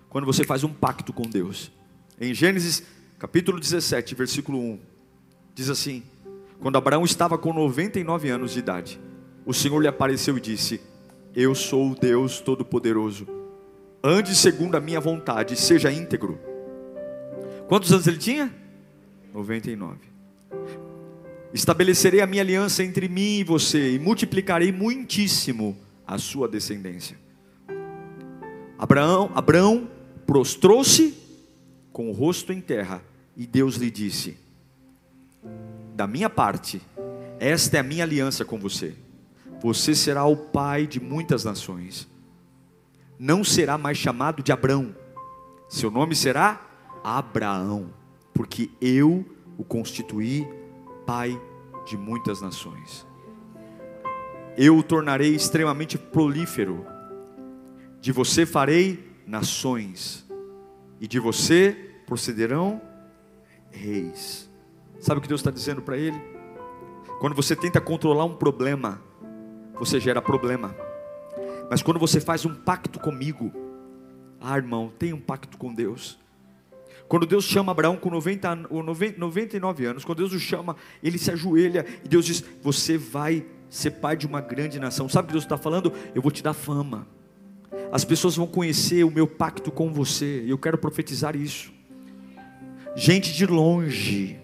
Quando 0.09 0.25
você 0.25 0.43
faz 0.43 0.63
um 0.63 0.73
pacto 0.73 1.13
com 1.13 1.23
Deus. 1.23 1.71
Em 2.19 2.33
Gênesis 2.33 2.83
capítulo 3.19 3.59
17, 3.59 4.15
versículo 4.15 4.57
1, 4.57 4.79
diz 5.53 5.69
assim: 5.69 6.03
Quando 6.59 6.77
Abraão 6.77 7.03
estava 7.03 7.37
com 7.37 7.53
99 7.53 8.29
anos 8.29 8.53
de 8.53 8.59
idade, 8.59 8.99
o 9.45 9.53
Senhor 9.53 9.79
lhe 9.79 9.87
apareceu 9.87 10.37
e 10.37 10.41
disse: 10.41 10.81
Eu 11.35 11.53
sou 11.53 11.91
o 11.91 11.95
Deus 11.95 12.39
Todo-Poderoso. 12.39 13.27
Ande 14.01 14.33
segundo 14.33 14.75
a 14.75 14.79
minha 14.79 15.01
vontade, 15.01 15.57
seja 15.57 15.91
íntegro. 15.91 16.39
Quantos 17.67 17.91
anos 17.91 18.07
ele 18.07 18.17
tinha? 18.17 18.53
99. 19.33 19.97
Estabelecerei 21.53 22.21
a 22.21 22.27
minha 22.27 22.43
aliança 22.43 22.83
entre 22.83 23.07
mim 23.07 23.39
e 23.39 23.43
você 23.43 23.93
e 23.95 23.99
multiplicarei 23.99 24.71
muitíssimo 24.71 25.77
a 26.05 26.17
sua 26.17 26.47
descendência. 26.47 27.17
Abraão, 28.77 29.31
Abraão 29.33 29.89
prostrou-se 30.25 31.17
com 31.91 32.09
o 32.09 32.13
rosto 32.13 32.53
em 32.53 32.61
terra 32.61 33.03
e 33.35 33.47
Deus 33.47 33.75
lhe 33.75 33.89
disse: 33.89 34.37
Da 35.95 36.05
minha 36.05 36.29
parte, 36.29 36.81
esta 37.39 37.77
é 37.77 37.79
a 37.79 37.83
minha 37.83 38.03
aliança 38.03 38.45
com 38.45 38.59
você. 38.59 38.95
Você 39.61 39.93
será 39.93 40.25
o 40.25 40.37
pai 40.37 40.87
de 40.87 40.99
muitas 40.99 41.43
nações. 41.43 42.07
Não 43.17 43.43
será 43.43 43.77
mais 43.77 43.97
chamado 43.97 44.41
de 44.41 44.51
Abrão. 44.51 44.95
Seu 45.67 45.91
nome 45.91 46.15
será 46.15 46.61
Abraão, 47.03 47.93
porque 48.33 48.69
eu 48.79 49.25
o 49.57 49.63
constituí 49.63 50.47
pai 51.09 51.41
de 51.87 51.97
muitas 51.97 52.39
nações. 52.39 53.03
Eu 54.55 54.77
o 54.77 54.83
tornarei 54.83 55.33
extremamente 55.33 55.97
prolífero. 55.97 56.85
De 57.99 58.11
você 58.11 58.45
farei 58.45 59.11
nações, 59.25 60.29
e 61.01 61.07
de 61.07 61.17
você 61.17 61.95
procederão 62.05 62.79
reis. 63.71 64.47
Sabe 64.99 65.17
o 65.17 65.21
que 65.21 65.27
Deus 65.27 65.41
está 65.41 65.49
dizendo 65.49 65.81
para 65.81 65.97
ele? 65.97 66.21
Quando 67.19 67.35
você 67.35 67.55
tenta 67.55 67.81
controlar 67.81 68.25
um 68.25 68.35
problema, 68.35 69.01
você 69.79 69.99
gera 69.99 70.21
problema. 70.21 70.75
Mas 71.71 71.81
quando 71.81 71.99
você 71.99 72.21
faz 72.21 72.45
um 72.45 72.53
pacto 72.53 72.99
comigo, 72.99 73.51
ah, 74.39 74.55
irmão, 74.55 74.93
tem 74.99 75.11
um 75.11 75.19
pacto 75.19 75.57
com 75.57 75.73
Deus. 75.73 76.19
Quando 77.09 77.25
Deus 77.25 77.43
chama 77.43 77.71
Abraão 77.71 77.97
com 77.97 78.11
90, 78.11 78.55
99 79.17 79.85
anos, 79.85 80.05
quando 80.05 80.19
Deus 80.19 80.31
o 80.31 80.39
chama, 80.39 80.75
ele 81.03 81.17
se 81.17 81.31
ajoelha 81.31 81.83
e 82.05 82.07
Deus 82.07 82.23
diz: 82.23 82.45
Você 82.61 82.99
vai 82.99 83.43
ser 83.67 83.91
pai 83.91 84.15
de 84.15 84.27
uma 84.27 84.39
grande 84.39 84.79
nação. 84.79 85.09
Sabe 85.09 85.25
o 85.25 85.27
que 85.27 85.33
Deus 85.33 85.43
está 85.43 85.57
falando? 85.57 85.91
Eu 86.13 86.21
vou 86.21 86.31
te 86.31 86.43
dar 86.43 86.53
fama. 86.53 87.07
As 87.91 88.05
pessoas 88.05 88.35
vão 88.35 88.45
conhecer 88.45 89.03
o 89.03 89.09
meu 89.11 89.25
pacto 89.25 89.71
com 89.71 89.91
você. 89.91 90.43
E 90.43 90.51
eu 90.51 90.57
quero 90.57 90.77
profetizar 90.77 91.35
isso. 91.35 91.73
Gente 92.95 93.33
de 93.33 93.45
longe 93.47 94.39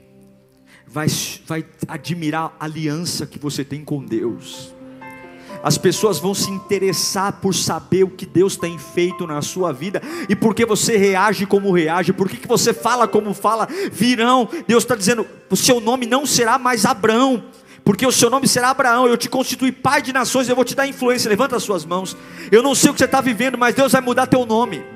vai, 0.87 1.07
vai 1.45 1.65
admirar 1.87 2.55
a 2.59 2.65
aliança 2.65 3.27
que 3.27 3.37
você 3.37 3.63
tem 3.63 3.85
com 3.85 4.03
Deus 4.03 4.74
as 5.63 5.77
pessoas 5.77 6.19
vão 6.19 6.33
se 6.33 6.49
interessar 6.51 7.33
por 7.33 7.53
saber 7.53 8.03
o 8.03 8.09
que 8.09 8.25
Deus 8.25 8.55
tem 8.55 8.77
feito 8.77 9.25
na 9.25 9.41
sua 9.41 9.71
vida 9.71 10.01
e 10.29 10.35
por 10.35 10.53
que 10.53 10.65
você 10.65 10.97
reage 10.97 11.45
como 11.45 11.71
reage, 11.71 12.13
por 12.13 12.29
que, 12.29 12.47
você 12.47 12.73
fala 12.73 13.07
como 13.07 13.33
fala, 13.33 13.67
virão. 13.91 14.47
Deus 14.67 14.83
está 14.83 14.95
dizendo: 14.95 15.25
o 15.49 15.55
seu 15.55 15.79
nome 15.79 16.05
não 16.05 16.25
será 16.25 16.57
mais 16.57 16.85
Abraão, 16.85 17.43
porque 17.83 18.05
o 18.05 18.11
seu 18.11 18.29
nome 18.29 18.47
será 18.47 18.69
Abraão, 18.69 19.07
eu 19.07 19.17
te 19.17 19.29
constituí 19.29 19.71
pai 19.71 20.01
de 20.01 20.11
nações, 20.13 20.49
eu 20.49 20.55
vou 20.55 20.65
te 20.65 20.75
dar 20.75 20.87
influência. 20.87 21.29
Levanta 21.29 21.55
as 21.55 21.63
suas 21.63 21.85
mãos. 21.85 22.15
Eu 22.51 22.63
não 22.63 22.73
sei 22.73 22.89
o 22.89 22.93
que 22.93 22.99
você 22.99 23.05
está 23.05 23.21
vivendo, 23.21 23.57
mas 23.57 23.75
Deus 23.75 23.91
vai 23.91 24.01
mudar 24.01 24.27
teu 24.27 24.45
nome. 24.45 24.94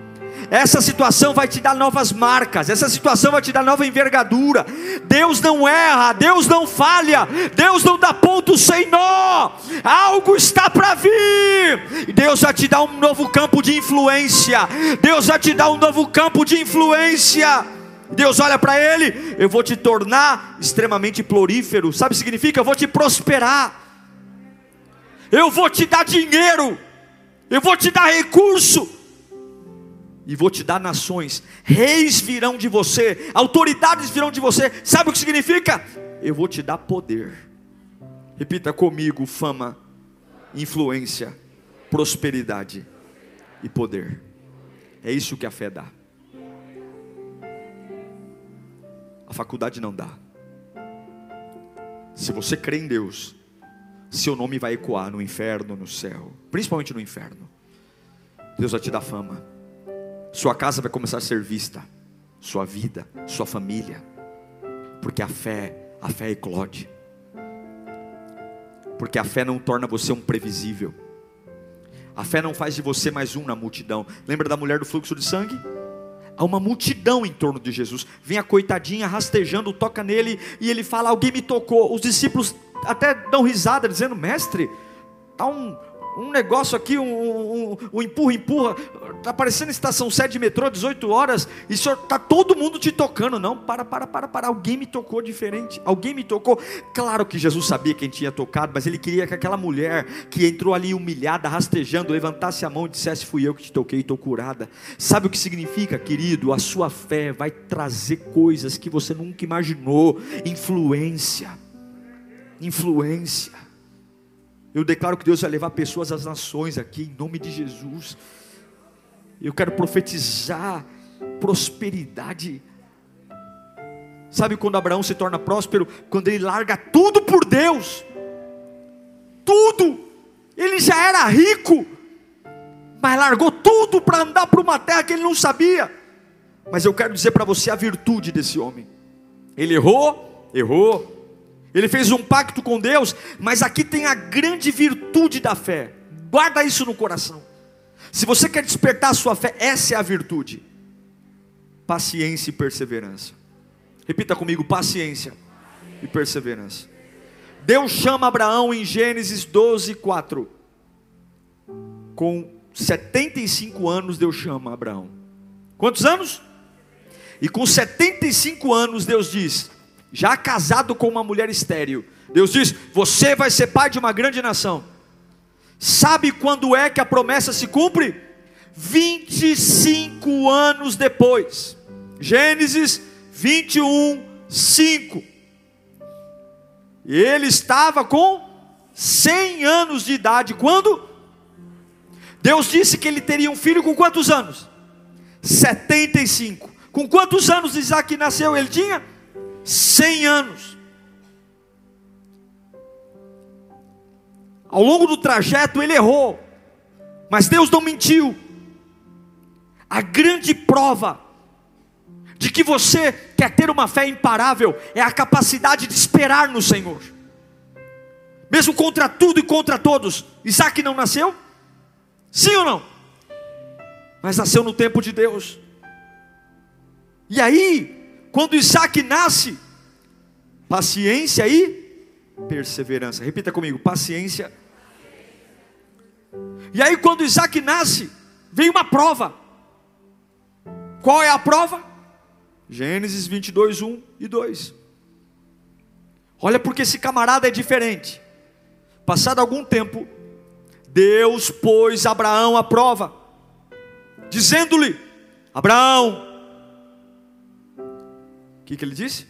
Essa 0.52 0.82
situação 0.82 1.34
vai 1.34 1.48
te 1.48 1.62
dar 1.62 1.76
novas 1.76 2.12
marcas, 2.12 2.70
essa 2.70 2.90
situação 2.90 3.32
vai 3.32 3.42
te 3.42 3.52
dar 3.52 3.64
nova 3.64 3.86
envergadura. 3.86 4.66
Deus 5.06 5.40
não 5.42 5.68
erra, 5.68 6.14
Deus 6.14 6.48
não 6.48 6.66
falha, 6.66 7.28
Deus 7.56 7.84
não 7.84 8.00
dá 8.00 8.14
ponto 8.14 8.58
sem 8.58 8.90
nó. 8.90 9.52
Algo 9.84 10.36
está 10.36 10.70
para 10.70 10.96
vir. 10.96 12.14
Deus 12.14 12.42
vai 12.42 12.54
te 12.54 12.68
dar 12.68 12.82
um 12.82 13.00
novo 13.00 13.30
campo 13.30 13.62
de 13.62 13.78
influência. 13.78 14.68
Deus 15.02 15.28
vai 15.28 15.38
te 15.38 15.54
dar 15.54 15.70
um 15.70 15.78
novo 15.78 16.08
campo 16.08 16.44
de 16.44 16.60
influência. 16.60 17.66
Deus 18.12 18.40
olha 18.40 18.58
para 18.58 18.80
ele, 18.80 19.36
eu 19.38 19.48
vou 19.48 19.62
te 19.62 19.76
tornar 19.76 20.58
extremamente 20.60 21.22
prolífero. 21.22 21.94
Sabe 21.94 22.14
o 22.14 22.18
que 22.18 22.24
significa? 22.24 22.60
Eu 22.60 22.66
vou 22.66 22.76
te 22.76 22.88
prosperar. 22.88 23.80
eu 25.32 25.52
vou 25.52 25.70
te 25.70 25.86
dar 25.86 26.04
dinheiro, 26.04 26.76
eu 27.52 27.62
vou 27.62 27.78
te 27.78 27.92
dar 27.92 28.08
recurso, 28.08 28.90
e 30.30 30.36
vou 30.36 30.52
te 30.52 30.64
dar 30.64 30.80
nações, 30.80 31.42
reis 31.64 32.22
virão 32.22 32.56
de 32.56 32.68
você, 32.68 33.32
autoridades 33.34 34.12
virão 34.12 34.30
de 34.30 34.40
você, 34.40 34.72
sabe 34.84 35.10
o 35.10 35.12
que 35.12 35.18
significa? 35.18 35.84
Eu 36.22 36.36
vou 36.36 36.48
te 36.48 36.62
dar 36.62 36.78
poder. 36.78 37.50
Repita 38.38 38.72
comigo: 38.72 39.26
fama, 39.26 39.76
influência, 40.54 41.36
prosperidade 41.90 42.86
e 43.64 43.68
poder. 43.68 44.22
É 45.04 45.12
isso 45.12 45.36
que 45.36 45.48
a 45.48 45.52
fé 45.52 45.68
dá. 45.68 45.86
A 49.26 49.34
faculdade 49.34 49.82
não 49.82 49.92
dá. 49.92 50.10
Se 52.14 52.32
você 52.32 52.56
crê 52.56 52.78
em 52.78 52.88
Deus, 52.88 53.36
seu 54.12 54.36
nome 54.36 54.60
vai 54.60 54.74
ecoar 54.74 55.10
no 55.10 55.24
inferno, 55.24 55.76
no 55.76 55.88
céu, 55.88 56.32
principalmente 56.52 56.94
no 56.94 57.00
inferno. 57.00 57.50
Deus 58.60 58.74
vai 58.74 58.80
te 58.80 58.92
dar 58.92 59.02
fama. 59.02 59.49
Sua 60.32 60.54
casa 60.54 60.82
vai 60.82 60.92
começar 60.92 61.18
a 61.18 61.22
ser 61.22 61.42
vista, 61.42 61.84
sua 62.40 62.66
vida, 62.66 63.08
sua 63.26 63.46
família, 63.46 64.04
porque 65.02 65.22
a 65.22 65.28
fé, 65.28 65.94
a 66.02 66.10
fé 66.10 66.30
eclode. 66.30 66.90
Porque 68.98 69.18
a 69.18 69.24
fé 69.24 69.44
não 69.44 69.58
torna 69.58 69.88
você 69.88 70.12
um 70.12 70.22
previsível. 70.22 70.94
A 72.16 72.24
fé 72.24 72.42
não 72.42 72.54
faz 72.54 72.76
de 72.76 72.82
você 72.82 73.10
mais 73.10 73.36
um 73.36 73.46
na 73.46 73.56
multidão. 73.56 74.06
Lembra 74.28 74.50
da 74.50 74.58
mulher 74.58 74.78
do 74.78 74.86
fluxo 74.86 75.16
de 75.16 75.24
sangue? 75.24 75.58
Há 76.36 76.44
uma 76.44 76.60
multidão 76.60 77.26
em 77.26 77.32
torno 77.32 77.60
de 77.60 77.72
Jesus. 77.72 78.06
Vem 78.24 78.38
a 78.38 78.44
coitadinha 78.44 79.08
rastejando, 79.08 79.74
toca 79.74 80.04
nele 80.04 80.40
e 80.60 80.70
ele 80.70 80.84
fala: 80.84 81.10
Alguém 81.10 81.32
me 81.32 81.42
tocou. 81.42 81.94
Os 81.94 82.02
discípulos 82.02 82.56
até 82.86 83.14
dão 83.14 83.42
risada, 83.44 83.88
dizendo: 83.88 84.16
Mestre, 84.16 84.70
está 85.32 85.48
um, 85.48 85.78
um 86.20 86.32
negócio 86.32 86.76
aqui, 86.76 86.98
um, 86.98 87.72
um, 87.72 87.78
um 87.94 88.02
empurra, 88.02 88.34
empurra, 88.34 88.76
está 89.18 89.34
parecendo 89.34 89.72
estação 89.72 90.12
7 90.12 90.34
de 90.34 90.40
metrô, 90.40 90.70
18 90.70 91.10
horas, 91.10 91.48
e 91.70 91.74
está 91.74 92.20
todo 92.20 92.58
mundo 92.58 92.78
te 92.78 92.92
tocando. 92.92 93.40
Não, 93.40 93.56
para, 93.56 93.86
para, 93.86 94.06
para, 94.06 94.28
para, 94.28 94.48
alguém 94.48 94.76
me 94.76 94.86
tocou 94.86 95.22
diferente, 95.22 95.82
alguém 95.86 96.14
me 96.14 96.24
tocou. 96.24 96.60
Claro 96.94 97.26
que 97.26 97.38
Jesus 97.38 97.66
sabia 97.66 97.94
quem 97.94 98.10
tinha 98.10 98.32
tocado, 98.32 98.74
mas 98.76 98.86
ele 98.86 98.98
queria 98.98 99.26
que 99.26 99.34
aquela 99.34 99.56
mulher 99.56 100.06
que 100.30 100.46
entrou 100.46 100.74
ali 100.74 100.94
humilhada, 100.94 101.48
rastejando, 101.48 102.12
levantasse 102.12 102.66
a 102.66 102.70
mão 102.70 102.86
e 102.86 102.90
dissesse: 102.90 103.26
Fui 103.26 103.48
eu 103.48 103.56
que 103.56 103.64
te 103.64 103.72
toquei, 103.72 104.02
estou 104.02 104.18
curada. 104.18 104.70
Sabe 104.98 105.28
o 105.28 105.30
que 105.30 105.38
significa, 105.38 105.98
querido? 105.98 106.52
A 106.52 106.60
sua 106.60 106.90
fé 106.90 107.32
vai 107.32 107.50
trazer 107.50 108.18
coisas 108.34 108.78
que 108.78 108.90
você 108.90 109.14
nunca 109.14 109.46
imaginou, 109.46 110.20
influência. 110.46 111.52
Influência. 112.60 113.59
Eu 114.74 114.84
declaro 114.84 115.18
que 115.18 115.26
Deus 115.26 115.42
vai 115.42 115.50
levar 115.50 115.72
pessoas 115.72 116.12
às 116.12 116.26
nações 116.26 116.78
aqui, 116.78 117.04
em 117.04 117.16
nome 117.18 117.40
de 117.40 117.52
Jesus. 117.52 118.18
Eu 119.42 119.54
quero 119.54 119.72
profetizar 119.72 120.86
prosperidade. 121.40 122.62
Sabe 124.30 124.56
quando 124.56 124.78
Abraão 124.78 125.02
se 125.02 125.16
torna 125.16 125.40
próspero? 125.40 125.88
Quando 126.10 126.28
ele 126.28 126.44
larga 126.44 126.78
tudo 126.78 127.22
por 127.22 127.44
Deus. 127.46 128.06
Tudo. 129.44 130.08
Ele 130.56 130.80
já 130.80 131.08
era 131.08 131.26
rico, 131.28 131.86
mas 133.02 133.18
largou 133.18 133.50
tudo 133.50 134.02
para 134.02 134.24
andar 134.24 134.46
para 134.46 134.60
uma 134.60 134.78
terra 134.78 135.04
que 135.04 135.14
ele 135.14 135.24
não 135.24 135.34
sabia. 135.34 135.90
Mas 136.70 136.84
eu 136.86 136.94
quero 136.94 137.14
dizer 137.14 137.32
para 137.32 137.46
você 137.46 137.72
a 137.72 137.76
virtude 137.76 138.32
desse 138.32 138.60
homem. 138.60 138.86
Ele 139.56 139.74
errou, 139.74 140.50
errou, 140.54 141.19
ele 141.74 141.88
fez 141.88 142.12
um 142.12 142.24
pacto 142.24 142.62
com 142.62 142.80
Deus, 142.80 143.16
mas 143.40 143.62
aqui 143.62 143.84
tem 143.84 144.06
a 144.06 144.16
grande 144.16 144.72
virtude 144.72 145.40
da 145.40 145.56
fé. 145.56 145.94
Guarda 146.32 146.64
isso 146.64 146.86
no 146.86 146.96
coração. 146.96 147.44
Se 148.12 148.26
você 148.26 148.50
quer 148.50 148.64
despertar 148.64 149.12
a 149.12 149.14
sua 149.14 149.36
fé, 149.36 149.56
essa 149.60 149.94
é 149.94 149.98
a 149.98 150.02
virtude. 150.02 150.64
Paciência 151.86 152.50
e 152.50 152.54
perseverança. 152.54 153.34
Repita 154.08 154.36
comigo: 154.36 154.64
paciência 154.64 155.34
e 156.02 156.08
perseverança. 156.08 156.88
Deus 157.64 157.92
chama 157.92 158.28
Abraão 158.28 158.74
em 158.74 158.84
Gênesis 158.84 159.46
12, 159.46 159.96
4. 159.96 160.50
Com 162.16 162.52
75 162.74 163.88
anos, 163.88 164.18
Deus 164.18 164.36
chama 164.36 164.74
Abraão. 164.74 165.10
Quantos 165.78 166.06
anos? 166.06 166.42
E 167.42 167.48
com 167.48 167.66
75 167.66 168.74
anos, 168.74 169.06
Deus 169.06 169.32
diz: 169.32 169.70
já 170.12 170.36
casado 170.36 170.96
com 170.96 171.08
uma 171.08 171.24
mulher 171.24 171.50
estéril. 171.50 172.06
Deus 172.34 172.52
diz: 172.52 172.74
Você 172.94 173.36
vai 173.36 173.50
ser 173.50 173.68
pai 173.68 173.90
de 173.90 174.00
uma 174.00 174.12
grande 174.12 174.42
nação. 174.42 174.84
Sabe 175.78 176.32
quando 176.32 176.76
é 176.76 176.90
que 176.90 177.00
a 177.00 177.06
promessa 177.06 177.54
se 177.54 177.68
cumpre? 177.68 178.22
25 178.76 180.50
anos 180.50 180.96
depois. 180.96 181.78
Gênesis 182.20 183.02
21, 183.32 184.24
5. 184.50 185.24
E 187.06 187.16
ele 187.16 187.48
estava 187.48 188.04
com 188.04 188.48
100 188.94 189.64
anos 189.64 190.04
de 190.04 190.14
idade. 190.14 190.54
Quando? 190.54 191.08
Deus 192.42 192.70
disse 192.70 192.98
que 192.98 193.08
ele 193.08 193.22
teria 193.22 193.50
um 193.50 193.56
filho 193.56 193.82
com 193.82 193.96
quantos 193.96 194.30
anos? 194.30 194.68
75. 195.42 196.70
Com 196.92 197.08
quantos 197.08 197.50
anos 197.50 197.76
Isaac 197.76 198.16
nasceu? 198.18 198.56
Ele 198.56 198.68
tinha 198.68 199.02
100 199.70 200.26
anos. 200.26 200.78
Ao 204.68 204.84
longo 204.84 205.06
do 205.08 205.18
trajeto 205.18 205.82
ele 205.82 205.94
errou, 205.94 206.40
mas 207.30 207.48
Deus 207.48 207.70
não 207.70 207.82
mentiu. 207.82 208.36
A 209.90 210.02
grande 210.02 210.54
prova 210.54 211.20
de 212.38 212.52
que 212.52 212.64
você 212.64 213.12
quer 213.12 213.56
ter 213.56 213.70
uma 213.70 213.88
fé 213.88 214.08
imparável 214.08 214.76
é 214.94 215.02
a 215.02 215.12
capacidade 215.12 215.88
de 215.88 215.94
esperar 215.94 216.48
no 216.48 216.62
Senhor, 216.62 217.02
mesmo 218.52 218.74
contra 218.74 219.10
tudo 219.10 219.40
e 219.40 219.44
contra 219.44 219.78
todos. 219.78 220.26
Isaac 220.46 220.82
não 220.82 220.94
nasceu? 220.94 221.36
Sim 222.32 222.56
ou 222.58 222.66
não? 222.66 222.86
Mas 224.22 224.38
nasceu 224.38 224.64
no 224.64 224.74
tempo 224.74 225.02
de 225.02 225.12
Deus. 225.12 225.58
E 227.30 227.42
aí, 227.42 227.99
quando 228.32 228.56
Isaac 228.56 229.02
nasce, 229.02 229.58
paciência 230.68 231.48
e 231.48 232.06
perseverança. 232.48 233.24
Repita 233.24 233.52
comigo: 233.52 233.80
paciência. 233.80 234.52
E 236.74 236.82
aí, 236.82 236.96
quando 236.98 237.24
Isaac 237.24 237.60
nasce, 237.62 238.12
vem 238.52 238.70
uma 238.70 238.84
prova. 238.84 239.34
Qual 241.02 241.24
é 241.24 241.30
a 241.30 241.40
prova? 241.40 241.84
Gênesis 242.70 243.26
22, 243.26 243.82
1 243.82 244.04
e 244.20 244.28
2. 244.28 244.74
Olha, 246.42 246.60
porque 246.60 246.84
esse 246.84 247.00
camarada 247.00 247.48
é 247.48 247.52
diferente. 247.52 248.22
Passado 249.06 249.40
algum 249.40 249.66
tempo, 249.66 250.08
Deus 250.90 251.50
pôs 251.50 252.06
Abraão 252.06 252.56
à 252.56 252.64
prova, 252.64 253.12
dizendo-lhe: 254.30 255.00
Abraão, 255.52 256.29
que, 258.70 258.78
que 258.78 258.86
ele 258.86 258.94
disse? 258.94 259.26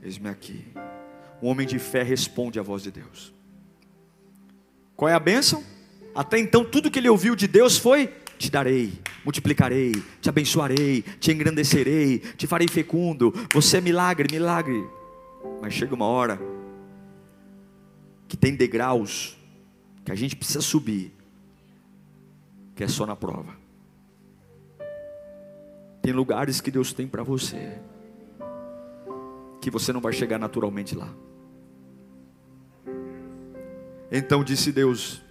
Eis-me 0.00 0.28
aqui. 0.28 0.64
Um 1.42 1.48
homem 1.48 1.66
de 1.66 1.80
fé 1.80 2.04
responde 2.04 2.60
à 2.60 2.62
voz 2.62 2.80
de 2.80 2.92
Deus. 2.92 3.34
Qual 4.94 5.08
é 5.08 5.14
a 5.14 5.18
bênção? 5.18 5.64
Até 6.14 6.38
então, 6.38 6.64
tudo 6.64 6.88
que 6.88 7.00
ele 7.00 7.08
ouviu 7.08 7.34
de 7.34 7.48
Deus 7.48 7.76
foi: 7.76 8.06
Te 8.38 8.52
darei, 8.52 8.92
multiplicarei, 9.24 10.00
te 10.20 10.28
abençoarei, 10.28 11.02
te 11.18 11.32
engrandecerei, 11.32 12.20
te 12.20 12.46
farei 12.46 12.68
fecundo. 12.68 13.34
Você 13.52 13.78
é 13.78 13.80
milagre, 13.80 14.28
milagre. 14.30 14.86
Mas 15.60 15.74
chega 15.74 15.92
uma 15.92 16.06
hora 16.06 16.38
que 18.28 18.36
tem 18.36 18.54
degraus 18.54 19.36
que 20.04 20.12
a 20.12 20.14
gente 20.14 20.36
precisa 20.36 20.60
subir, 20.60 21.12
que 22.76 22.84
é 22.84 22.88
só 22.88 23.04
na 23.04 23.16
prova. 23.16 23.56
Tem 26.00 26.12
lugares 26.12 26.60
que 26.60 26.70
Deus 26.70 26.92
tem 26.92 27.08
para 27.08 27.24
você 27.24 27.76
que 29.64 29.70
você 29.70 29.94
não 29.94 30.00
vai 30.00 30.12
chegar 30.12 30.38
naturalmente 30.38 30.94
lá. 30.94 31.08
Então 34.12 34.44
disse 34.44 34.70
Deus: 34.70 35.22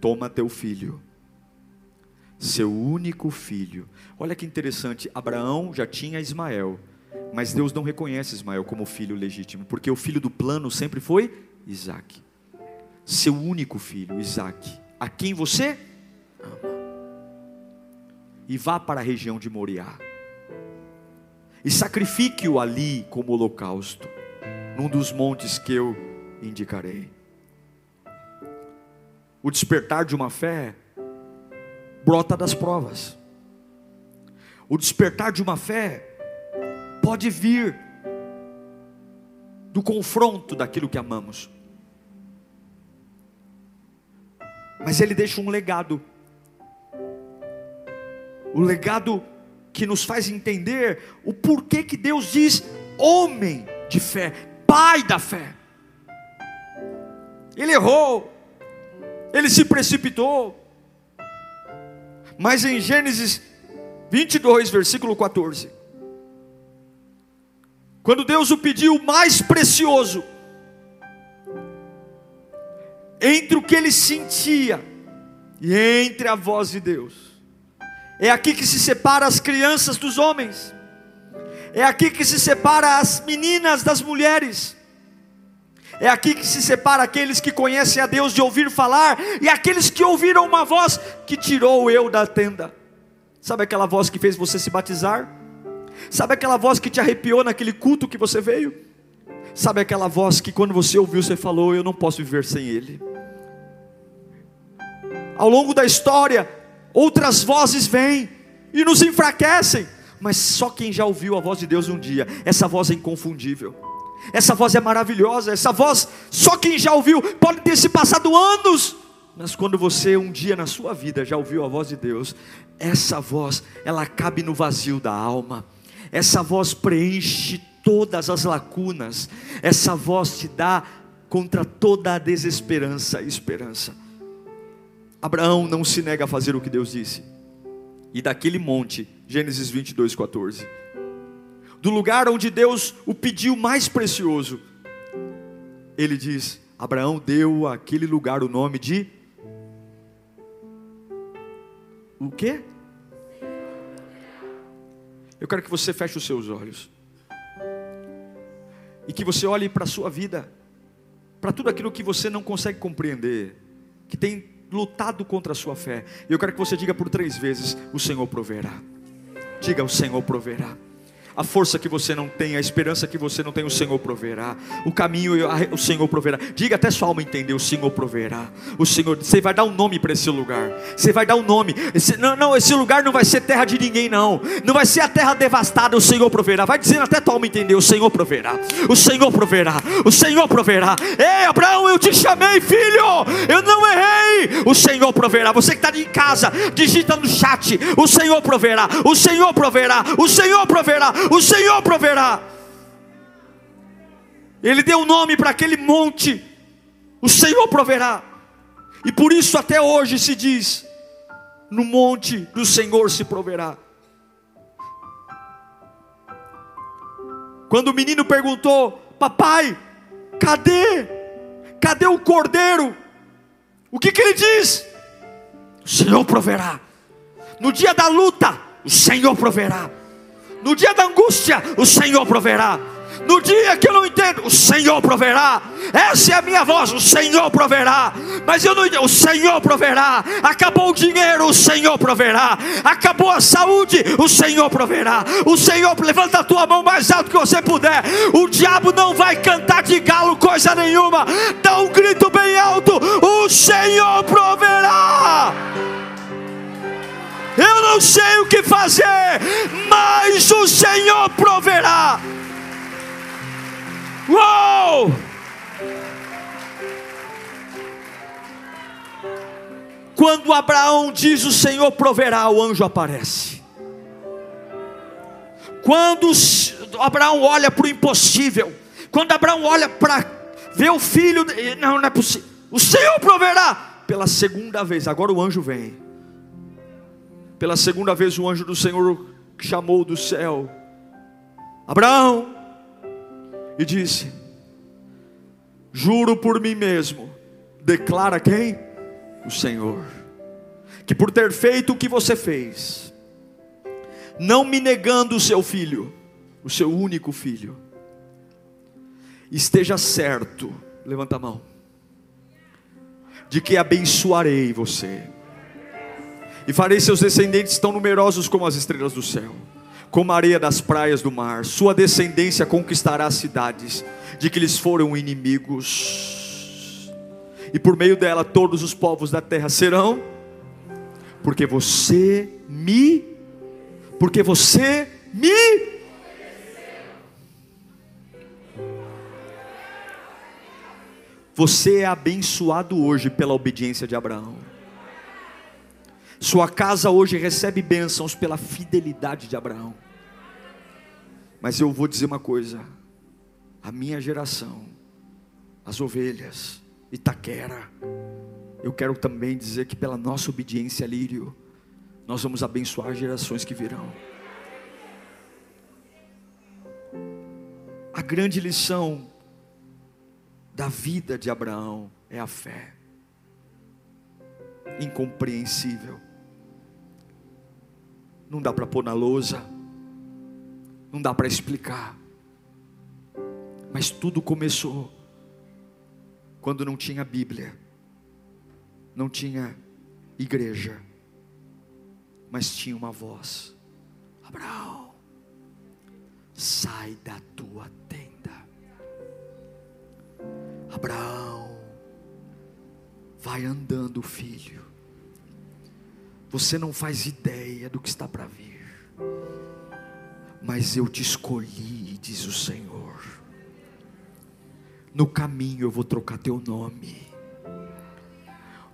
Toma 0.00 0.30
teu 0.30 0.48
filho, 0.48 1.02
seu 2.38 2.72
único 2.72 3.30
filho. 3.32 3.88
Olha 4.16 4.36
que 4.36 4.46
interessante, 4.46 5.10
Abraão 5.12 5.74
já 5.74 5.84
tinha 5.84 6.20
Ismael, 6.20 6.78
mas 7.32 7.52
Deus 7.52 7.72
não 7.72 7.82
reconhece 7.82 8.36
Ismael 8.36 8.62
como 8.62 8.86
filho 8.86 9.16
legítimo, 9.16 9.64
porque 9.64 9.90
o 9.90 9.96
filho 9.96 10.20
do 10.20 10.30
plano 10.30 10.70
sempre 10.70 11.00
foi 11.00 11.48
Isaac. 11.66 12.22
Seu 13.04 13.34
único 13.34 13.80
filho, 13.80 14.20
Isaac, 14.20 14.70
a 15.00 15.08
quem 15.08 15.34
você 15.34 15.76
ama. 16.40 16.74
E 18.48 18.56
vá 18.56 18.78
para 18.78 19.00
a 19.00 19.02
região 19.02 19.36
de 19.36 19.50
Moriá 19.50 19.98
e 21.64 21.70
sacrifique-o 21.70 22.60
ali 22.60 23.06
como 23.08 23.32
holocausto, 23.32 24.06
num 24.76 24.88
dos 24.88 25.10
montes 25.10 25.58
que 25.58 25.72
eu 25.72 25.96
indicarei. 26.42 27.10
o 29.42 29.50
despertar 29.50 30.06
de 30.06 30.14
uma 30.14 30.30
fé 30.30 30.74
brota 32.02 32.34
das 32.34 32.54
provas. 32.54 33.18
O 34.66 34.78
despertar 34.78 35.32
de 35.32 35.42
uma 35.42 35.54
fé 35.54 36.16
pode 37.02 37.28
vir 37.28 37.78
do 39.70 39.82
confronto 39.82 40.56
daquilo 40.56 40.88
que 40.88 40.96
amamos. 40.96 41.50
Mas 44.80 44.98
ele 45.02 45.14
deixa 45.14 45.42
um 45.42 45.50
legado. 45.50 46.00
O 48.54 48.60
legado 48.60 49.22
que 49.74 49.84
nos 49.84 50.04
faz 50.04 50.30
entender 50.30 51.02
o 51.24 51.34
porquê 51.34 51.82
que 51.82 51.96
Deus 51.96 52.30
diz 52.30 52.62
homem 52.96 53.66
de 53.90 53.98
fé, 53.98 54.32
pai 54.66 55.02
da 55.02 55.18
fé. 55.18 55.52
Ele 57.56 57.72
errou, 57.72 58.32
ele 59.32 59.50
se 59.50 59.64
precipitou. 59.64 60.60
Mas 62.38 62.64
em 62.64 62.80
Gênesis 62.80 63.42
22, 64.10 64.70
versículo 64.70 65.16
14, 65.16 65.68
quando 68.02 68.24
Deus 68.24 68.50
o 68.52 68.58
pediu 68.58 69.02
mais 69.02 69.42
precioso, 69.42 70.22
entre 73.20 73.56
o 73.56 73.62
que 73.62 73.74
ele 73.74 73.90
sentia 73.90 74.80
e 75.60 75.74
entre 75.74 76.28
a 76.28 76.34
voz 76.34 76.70
de 76.70 76.80
Deus, 76.80 77.33
é 78.18 78.30
aqui 78.30 78.54
que 78.54 78.66
se 78.66 78.78
separa 78.78 79.26
as 79.26 79.40
crianças 79.40 79.96
dos 79.96 80.18
homens, 80.18 80.74
é 81.72 81.82
aqui 81.82 82.10
que 82.10 82.24
se 82.24 82.38
separa 82.38 82.98
as 82.98 83.22
meninas 83.26 83.82
das 83.82 84.00
mulheres. 84.00 84.76
É 86.00 86.08
aqui 86.08 86.34
que 86.34 86.46
se 86.46 86.60
separa 86.60 87.02
aqueles 87.04 87.40
que 87.40 87.52
conhecem 87.52 88.02
a 88.02 88.06
Deus 88.06 88.32
de 88.32 88.42
ouvir 88.42 88.70
falar 88.70 89.16
e 89.40 89.48
aqueles 89.48 89.90
que 89.90 90.02
ouviram 90.02 90.44
uma 90.44 90.64
voz 90.64 90.98
que 91.26 91.36
tirou 91.36 91.90
eu 91.90 92.10
da 92.10 92.26
tenda. 92.26 92.74
Sabe 93.40 93.62
aquela 93.62 93.86
voz 93.86 94.10
que 94.10 94.18
fez 94.18 94.36
você 94.36 94.58
se 94.58 94.70
batizar? 94.70 95.28
Sabe 96.10 96.34
aquela 96.34 96.56
voz 96.56 96.78
que 96.78 96.90
te 96.90 97.00
arrepiou 97.00 97.44
naquele 97.44 97.72
culto 97.72 98.08
que 98.08 98.18
você 98.18 98.40
veio? 98.40 98.74
Sabe 99.54 99.80
aquela 99.80 100.08
voz 100.08 100.40
que 100.40 100.50
quando 100.50 100.74
você 100.74 100.98
ouviu 100.98 101.22
você 101.22 101.36
falou: 101.36 101.74
Eu 101.74 101.84
não 101.84 101.92
posso 101.92 102.18
viver 102.18 102.44
sem 102.44 102.66
Ele. 102.66 103.00
Ao 105.36 105.48
longo 105.48 105.74
da 105.74 105.84
história, 105.84 106.48
outras 106.94 107.42
vozes 107.42 107.86
vêm 107.86 108.30
e 108.72 108.84
nos 108.84 109.02
enfraquecem, 109.02 109.86
mas 110.20 110.36
só 110.36 110.70
quem 110.70 110.92
já 110.92 111.04
ouviu 111.04 111.36
a 111.36 111.40
voz 111.40 111.58
de 111.58 111.66
Deus 111.66 111.88
um 111.88 111.98
dia, 111.98 112.26
essa 112.44 112.66
voz 112.66 112.90
é 112.90 112.94
inconfundível. 112.94 113.74
Essa 114.32 114.54
voz 114.54 114.74
é 114.74 114.80
maravilhosa, 114.80 115.52
essa 115.52 115.70
voz, 115.70 116.08
só 116.30 116.56
quem 116.56 116.78
já 116.78 116.94
ouviu, 116.94 117.20
pode 117.20 117.60
ter 117.60 117.76
se 117.76 117.90
passado 117.90 118.34
anos, 118.34 118.96
mas 119.36 119.54
quando 119.54 119.76
você 119.76 120.16
um 120.16 120.32
dia 120.32 120.56
na 120.56 120.66
sua 120.66 120.94
vida 120.94 121.24
já 121.24 121.36
ouviu 121.36 121.62
a 121.62 121.68
voz 121.68 121.88
de 121.88 121.96
Deus, 121.96 122.34
essa 122.78 123.20
voz, 123.20 123.62
ela 123.84 124.06
cabe 124.06 124.42
no 124.42 124.54
vazio 124.54 124.98
da 124.98 125.12
alma, 125.12 125.64
essa 126.10 126.42
voz 126.42 126.72
preenche 126.72 127.60
todas 127.82 128.30
as 128.30 128.44
lacunas, 128.44 129.28
essa 129.62 129.94
voz 129.94 130.38
te 130.38 130.48
dá 130.48 130.84
contra 131.28 131.64
toda 131.64 132.14
a 132.14 132.18
desesperança 132.18 133.20
e 133.20 133.28
esperança. 133.28 134.03
Abraão 135.24 135.66
não 135.66 135.82
se 135.82 136.02
nega 136.02 136.24
a 136.24 136.28
fazer 136.28 136.54
o 136.54 136.60
que 136.60 136.68
Deus 136.68 136.92
disse, 136.92 137.24
e 138.12 138.20
daquele 138.20 138.58
monte, 138.58 139.08
Gênesis 139.26 139.70
22, 139.70 140.14
14 140.14 140.66
do 141.80 141.88
lugar 141.88 142.28
onde 142.28 142.50
Deus 142.50 142.94
o 143.06 143.14
pediu 143.14 143.56
mais 143.56 143.88
precioso. 143.88 144.60
Ele 145.96 146.18
diz: 146.18 146.60
Abraão 146.78 147.18
deu 147.18 147.66
àquele 147.66 148.06
lugar 148.06 148.42
o 148.42 148.48
nome 148.50 148.78
de 148.78 149.06
o 152.18 152.30
quê? 152.30 152.62
Eu 155.40 155.48
quero 155.48 155.62
que 155.62 155.70
você 155.70 155.94
feche 155.94 156.18
os 156.18 156.26
seus 156.26 156.50
olhos. 156.50 156.90
E 159.08 159.12
que 159.12 159.24
você 159.24 159.46
olhe 159.46 159.70
para 159.70 159.84
a 159.84 159.86
sua 159.86 160.10
vida, 160.10 160.52
para 161.40 161.50
tudo 161.50 161.70
aquilo 161.70 161.90
que 161.90 162.02
você 162.02 162.28
não 162.28 162.42
consegue 162.42 162.78
compreender, 162.78 163.56
que 164.06 164.18
tem 164.18 164.53
lutado 164.74 165.24
contra 165.24 165.52
a 165.52 165.54
sua 165.56 165.76
fé. 165.76 166.04
Eu 166.28 166.38
quero 166.38 166.52
que 166.52 166.58
você 166.58 166.76
diga 166.76 166.92
por 166.92 167.08
três 167.08 167.38
vezes: 167.38 167.76
O 167.92 167.98
Senhor 167.98 168.26
proverá. 168.26 168.74
Diga: 169.60 169.82
O 169.82 169.88
Senhor 169.88 170.20
proverá 170.22 170.76
a 171.36 171.42
força 171.42 171.78
que 171.78 171.88
você 171.88 172.14
não 172.14 172.28
tem, 172.28 172.56
a 172.56 172.60
esperança 172.60 173.06
que 173.06 173.18
você 173.18 173.42
não 173.42 173.50
tem, 173.50 173.64
o 173.64 173.70
Senhor 173.70 173.98
proverá. 173.98 174.56
O 174.84 174.92
caminho, 174.92 175.32
o 175.72 175.78
Senhor 175.78 176.06
proverá. 176.06 176.38
Diga 176.54 176.76
até 176.76 176.90
sua 176.90 177.08
alma 177.08 177.22
entender: 177.22 177.54
o 177.54 177.58
Senhor 177.58 177.90
proverá. 177.90 178.46
O 178.78 178.86
Senhor, 178.86 179.16
você 179.16 179.40
vai 179.40 179.52
dar 179.52 179.64
um 179.64 179.72
nome 179.72 179.98
para 179.98 180.12
esse 180.12 180.30
lugar. 180.30 180.70
Você 180.96 181.12
vai 181.12 181.26
dar 181.26 181.34
um 181.34 181.42
nome. 181.42 181.74
Esse, 181.92 182.16
não, 182.16 182.36
não, 182.36 182.56
esse 182.56 182.72
lugar 182.74 183.02
não 183.02 183.10
vai 183.10 183.24
ser 183.24 183.40
terra 183.40 183.64
de 183.64 183.78
ninguém, 183.78 184.08
não. 184.08 184.40
Não 184.64 184.74
vai 184.74 184.86
ser 184.86 185.00
a 185.00 185.08
terra 185.08 185.34
devastada, 185.34 185.96
o 185.96 186.00
Senhor 186.00 186.30
proverá. 186.30 186.64
Vai 186.64 186.78
dizendo 186.78 187.02
até 187.02 187.20
tua 187.20 187.34
alma 187.34 187.46
entender: 187.46 187.74
o 187.74 187.82
Senhor 187.82 188.10
proverá. 188.10 188.54
O 188.88 188.94
Senhor 188.94 189.32
proverá. 189.32 189.82
O 190.04 190.12
Senhor 190.12 190.46
proverá. 190.46 190.94
Ei, 191.18 191.46
Abraão, 191.46 191.88
eu 191.88 191.98
te 191.98 192.14
chamei, 192.14 192.60
filho. 192.60 193.24
Eu 193.48 193.60
não 193.62 193.84
errei. 193.86 194.62
O 194.64 194.74
Senhor 194.74 195.12
proverá. 195.12 195.50
Você 195.50 195.72
que 195.72 195.84
está 195.84 195.98
em 195.98 196.04
casa, 196.04 196.52
digita 196.74 197.16
no 197.16 197.26
chat: 197.26 197.78
o 197.96 198.06
Senhor 198.06 198.40
proverá. 198.40 198.88
O 199.04 199.16
Senhor 199.16 199.52
proverá. 199.52 200.04
O 200.16 200.28
Senhor 200.28 200.64
proverá 200.66 201.12
o 201.30 201.40
Senhor 201.40 201.82
proverá. 201.82 202.42
Ele 204.62 204.82
deu 204.82 204.98
um 204.98 205.06
nome 205.06 205.36
para 205.36 205.50
aquele 205.50 205.76
monte, 205.76 206.42
o 207.20 207.28
Senhor 207.28 207.68
proverá. 207.68 208.22
E 209.04 209.12
por 209.12 209.32
isso 209.32 209.58
até 209.58 209.80
hoje 209.80 210.18
se 210.18 210.34
diz: 210.34 210.86
no 211.70 211.84
monte 211.84 212.38
do 212.38 212.64
Senhor 212.64 213.10
se 213.10 213.24
proverá. 213.24 213.76
Quando 217.68 217.88
o 217.88 217.94
menino 217.94 218.24
perguntou: 218.24 218.92
Papai, 219.18 219.76
cadê? 220.40 221.06
Cadê 221.80 222.06
o 222.06 222.18
cordeiro? 222.18 222.96
O 223.90 223.98
que, 223.98 224.10
que 224.12 224.22
ele 224.22 224.34
diz? 224.34 224.86
O 225.84 225.88
Senhor 225.88 226.24
proverá. 226.24 226.80
No 227.60 227.72
dia 227.72 227.92
da 227.92 228.08
luta, 228.08 228.58
o 228.84 228.90
Senhor 228.90 229.36
proverá. 229.36 229.90
No 230.64 230.74
dia 230.74 230.94
da 230.94 231.04
angústia, 231.04 231.62
o 231.76 231.84
Senhor 231.84 232.24
proverá. 232.24 232.80
No 233.28 233.40
dia 233.40 233.76
que 233.76 233.86
eu 233.86 233.92
não 233.92 234.06
entendo, 234.06 234.46
o 234.46 234.50
Senhor 234.50 235.00
proverá. 235.02 235.60
Essa 235.92 236.32
é 236.32 236.34
a 236.34 236.42
minha 236.42 236.64
voz, 236.64 236.90
o 236.90 237.00
Senhor 237.00 237.50
proverá. 237.50 238.14
Mas 238.46 238.64
eu 238.64 238.74
não 238.74 238.86
entendo, 238.86 239.04
o 239.04 239.08
Senhor 239.08 239.60
proverá. 239.60 240.24
Acabou 240.42 240.90
o 240.90 240.94
dinheiro, 240.94 241.46
o 241.46 241.52
Senhor 241.52 241.98
proverá. 241.98 242.58
Acabou 242.82 243.30
a 243.30 243.42
saúde, 243.42 244.02
o 244.18 244.26
Senhor 244.26 244.70
proverá. 244.70 245.22
O 245.44 245.54
Senhor, 245.56 245.94
levanta 246.00 246.38
a 246.38 246.44
tua 246.44 246.66
mão 246.66 246.82
mais 246.82 247.10
alto 247.10 247.30
que 247.30 247.36
você 247.36 247.60
puder. 247.60 248.02
O 248.32 248.48
diabo 248.48 248.90
não 248.90 249.14
vai 249.14 249.36
cantar 249.36 249.82
de 249.82 250.00
galo 250.00 250.36
coisa 250.36 250.74
nenhuma. 250.74 251.26
Dá 251.62 251.78
um 251.78 251.88
grito 251.88 252.30
bem 252.30 252.58
alto: 252.58 252.98
o 253.22 253.48
Senhor 253.50 254.24
proverá. 254.24 255.52
Eu 257.56 257.82
não 257.82 258.00
sei 258.00 258.38
o 258.38 258.46
que 258.46 258.62
fazer, 258.62 259.04
mas 259.88 260.50
o 260.50 260.66
Senhor 260.66 261.30
proverá. 261.30 262.20
Uou! 264.28 265.12
Quando 270.16 270.52
Abraão 270.52 271.12
diz 271.12 271.44
o 271.44 271.52
Senhor 271.52 271.90
proverá, 271.92 272.48
o 272.48 272.62
anjo 272.62 272.84
aparece. 272.84 273.62
Quando 275.82 276.32
Abraão 276.98 277.42
olha 277.42 277.70
para 277.70 277.84
o 277.84 277.88
impossível, 277.88 278.72
quando 279.10 279.32
Abraão 279.32 279.62
olha 279.64 279.88
para 279.88 280.24
ver 280.74 280.90
o 280.90 280.98
filho, 280.98 281.44
não, 281.78 281.98
não 281.98 282.06
é 282.06 282.10
possível. 282.10 282.48
O 282.70 282.80
Senhor 282.80 283.20
proverá 283.20 284.02
pela 284.06 284.26
segunda 284.26 284.82
vez. 284.82 285.06
Agora 285.06 285.32
o 285.32 285.40
anjo 285.40 285.60
vem. 285.60 286.03
Pela 287.64 287.78
segunda 287.78 288.14
vez 288.14 288.38
o 288.38 288.46
anjo 288.46 288.62
do 288.62 288.76
Senhor 288.76 289.24
chamou 289.58 290.04
do 290.04 290.18
céu 290.18 290.70
Abraão 291.86 292.54
e 293.78 293.86
disse: 293.86 294.30
Juro 295.90 296.36
por 296.36 296.60
mim 296.60 296.74
mesmo, 296.74 297.34
declara 297.82 298.38
quem? 298.38 298.78
O 299.46 299.50
Senhor, 299.50 300.04
que 301.06 301.14
por 301.14 301.30
ter 301.30 301.50
feito 301.52 301.94
o 301.94 301.96
que 301.96 302.06
você 302.06 302.36
fez, 302.36 303.14
não 304.38 304.62
me 304.62 304.78
negando 304.78 305.34
o 305.34 305.40
seu 305.40 305.62
filho, 305.62 306.12
o 306.62 306.68
seu 306.68 306.92
único 306.94 307.32
filho, 307.32 307.78
esteja 309.50 309.96
certo, 309.96 310.70
levanta 311.02 311.36
a 311.36 311.38
mão, 311.38 311.62
de 313.48 313.62
que 313.62 313.78
abençoarei 313.78 314.70
você 314.70 315.32
e 316.66 316.72
farei 316.72 317.00
seus 317.00 317.20
descendentes 317.20 317.78
tão 317.78 317.92
numerosos 317.92 318.48
como 318.48 318.66
as 318.66 318.74
estrelas 318.74 319.12
do 319.12 319.22
céu, 319.22 319.52
como 320.10 320.32
a 320.32 320.36
areia 320.36 320.58
das 320.58 320.80
praias 320.80 321.22
do 321.22 321.30
mar. 321.30 321.64
Sua 321.64 321.94
descendência 321.94 322.64
conquistará 322.64 323.26
as 323.26 323.34
cidades 323.34 324.04
de 324.38 324.50
que 324.50 324.58
lhes 324.58 324.78
foram 324.78 325.16
inimigos, 325.16 327.10
e 327.72 327.78
por 327.78 327.96
meio 327.96 328.16
dela 328.16 328.44
todos 328.44 328.82
os 328.82 328.94
povos 328.94 329.30
da 329.30 329.40
terra 329.40 329.68
serão, 329.68 330.22
porque 331.42 331.66
você 331.66 332.48
me, 332.68 333.24
porque 334.18 334.42
você 334.42 335.08
me 335.32 335.94
Você 341.56 342.00
é 342.00 342.04
abençoado 342.04 343.00
hoje 343.00 343.30
pela 343.30 343.54
obediência 343.54 344.08
de 344.08 344.16
Abraão. 344.16 344.56
Sua 346.40 346.68
casa 346.68 347.10
hoje 347.10 347.36
recebe 347.38 347.80
bênçãos 347.80 348.34
pela 348.34 348.56
fidelidade 348.56 349.48
de 349.48 349.56
Abraão. 349.56 349.94
Mas 351.60 351.80
eu 351.80 351.90
vou 351.92 352.06
dizer 352.06 352.26
uma 352.26 352.38
coisa: 352.38 352.84
a 353.82 353.90
minha 353.90 354.20
geração, 354.20 354.86
as 355.84 356.00
ovelhas, 356.00 356.82
Itaquera, 357.10 357.90
eu 358.82 358.92
quero 358.92 359.16
também 359.16 359.56
dizer 359.56 359.86
que 359.86 359.96
pela 359.96 360.16
nossa 360.16 360.50
obediência, 360.50 361.06
Lírio, 361.06 361.56
nós 362.26 362.42
vamos 362.42 362.62
abençoar 362.62 363.14
gerações 363.14 363.64
que 363.64 363.74
virão. 363.74 364.12
A 368.12 368.22
grande 368.22 368.60
lição 368.60 369.30
da 370.74 370.88
vida 370.88 371.38
de 371.38 371.50
Abraão 371.50 372.10
é 372.28 372.38
a 372.38 372.46
fé. 372.46 372.94
Incompreensível. 375.00 376.20
Não 378.48 378.60
dá 378.60 378.72
para 378.72 378.86
pôr 378.86 379.02
na 379.02 379.12
lousa. 379.12 379.62
Não 381.12 381.20
dá 381.20 381.34
para 381.34 381.46
explicar. 381.46 382.16
Mas 383.92 384.10
tudo 384.10 384.42
começou 384.42 385.12
quando 386.60 386.84
não 386.84 386.96
tinha 386.96 387.24
Bíblia. 387.24 387.78
Não 389.14 389.28
tinha 389.28 389.76
igreja. 390.38 391.00
Mas 392.50 392.74
tinha 392.74 392.96
uma 392.96 393.10
voz. 393.10 393.76
Abraão, 394.42 395.14
sai 396.52 397.16
da 397.24 397.40
tua 397.56 397.88
tenda 398.08 398.24
Abraão, 400.94 401.73
vai 403.44 403.66
andando, 403.66 404.22
filho. 404.22 404.80
Você 406.48 406.78
não 406.78 406.94
faz 406.94 407.26
ideia 407.26 407.90
do 407.90 408.00
que 408.00 408.08
está 408.08 408.26
para 408.26 408.46
vir, 408.46 408.80
mas 410.62 410.96
eu 410.96 411.06
te 411.06 411.20
escolhi, 411.20 412.16
diz 412.22 412.46
o 412.46 412.52
Senhor. 412.52 413.22
No 415.12 415.26
caminho 415.26 415.82
eu 415.82 415.90
vou 415.90 416.04
trocar 416.04 416.38
teu 416.38 416.58
nome, 416.58 417.28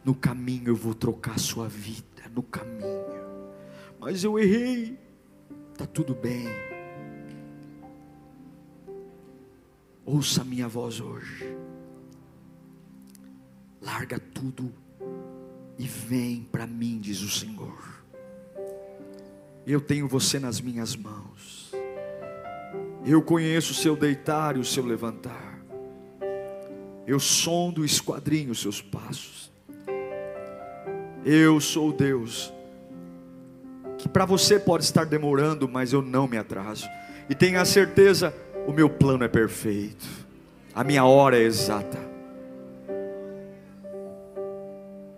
no 0.05 0.17
caminho 0.17 0.71
eu 0.71 0.77
vou 0.77 0.95
trocar 0.95 1.39
sua 1.39 1.69
vida, 1.69 2.29
no 2.35 2.43
caminho. 2.43 2.91
Mas 4.01 4.25
eu 4.25 4.37
errei, 4.37 4.99
está 5.73 5.87
tudo 5.87 6.13
bem. 6.13 6.49
Ouça 10.05 10.41
a 10.43 10.45
minha 10.45 10.67
voz 10.67 11.01
hoje 11.01 11.70
larga 13.81 14.18
tudo 14.18 14.72
e 15.78 15.87
vem 15.87 16.47
para 16.51 16.66
mim, 16.66 16.99
diz 17.01 17.22
o 17.22 17.28
Senhor. 17.28 17.78
Eu 19.66 19.81
tenho 19.81 20.09
você 20.09 20.39
nas 20.39 20.61
minhas 20.61 20.97
mãos. 20.97 21.72
Eu 23.05 23.22
conheço 23.22 23.72
o 23.72 23.74
seu 23.74 23.97
deitar 23.97 24.57
e 24.57 24.61
o 24.61 24.64
seu 24.64 24.85
levantar. 24.85 25.59
Eu 27.07 27.18
sondo 27.18 27.83
e 27.83 27.87
esquadrinho 27.87 28.53
os 28.53 28.61
seus 28.61 28.83
passos. 28.83 29.51
Eu 31.24 31.61
sou 31.61 31.93
Deus 31.93 32.53
que 34.01 34.09
para 34.09 34.24
você 34.24 34.59
pode 34.59 34.85
estar 34.85 35.05
demorando, 35.05 35.68
mas 35.68 35.93
eu 35.93 36.01
não 36.01 36.26
me 36.26 36.39
atraso. 36.39 36.89
E 37.28 37.35
tenha 37.35 37.64
certeza, 37.66 38.35
o 38.66 38.72
meu 38.72 38.89
plano 38.89 39.24
é 39.24 39.28
perfeito. 39.28 40.07
A 40.74 40.83
minha 40.83 41.05
hora 41.05 41.39
é 41.39 41.43
exata. 41.43 42.10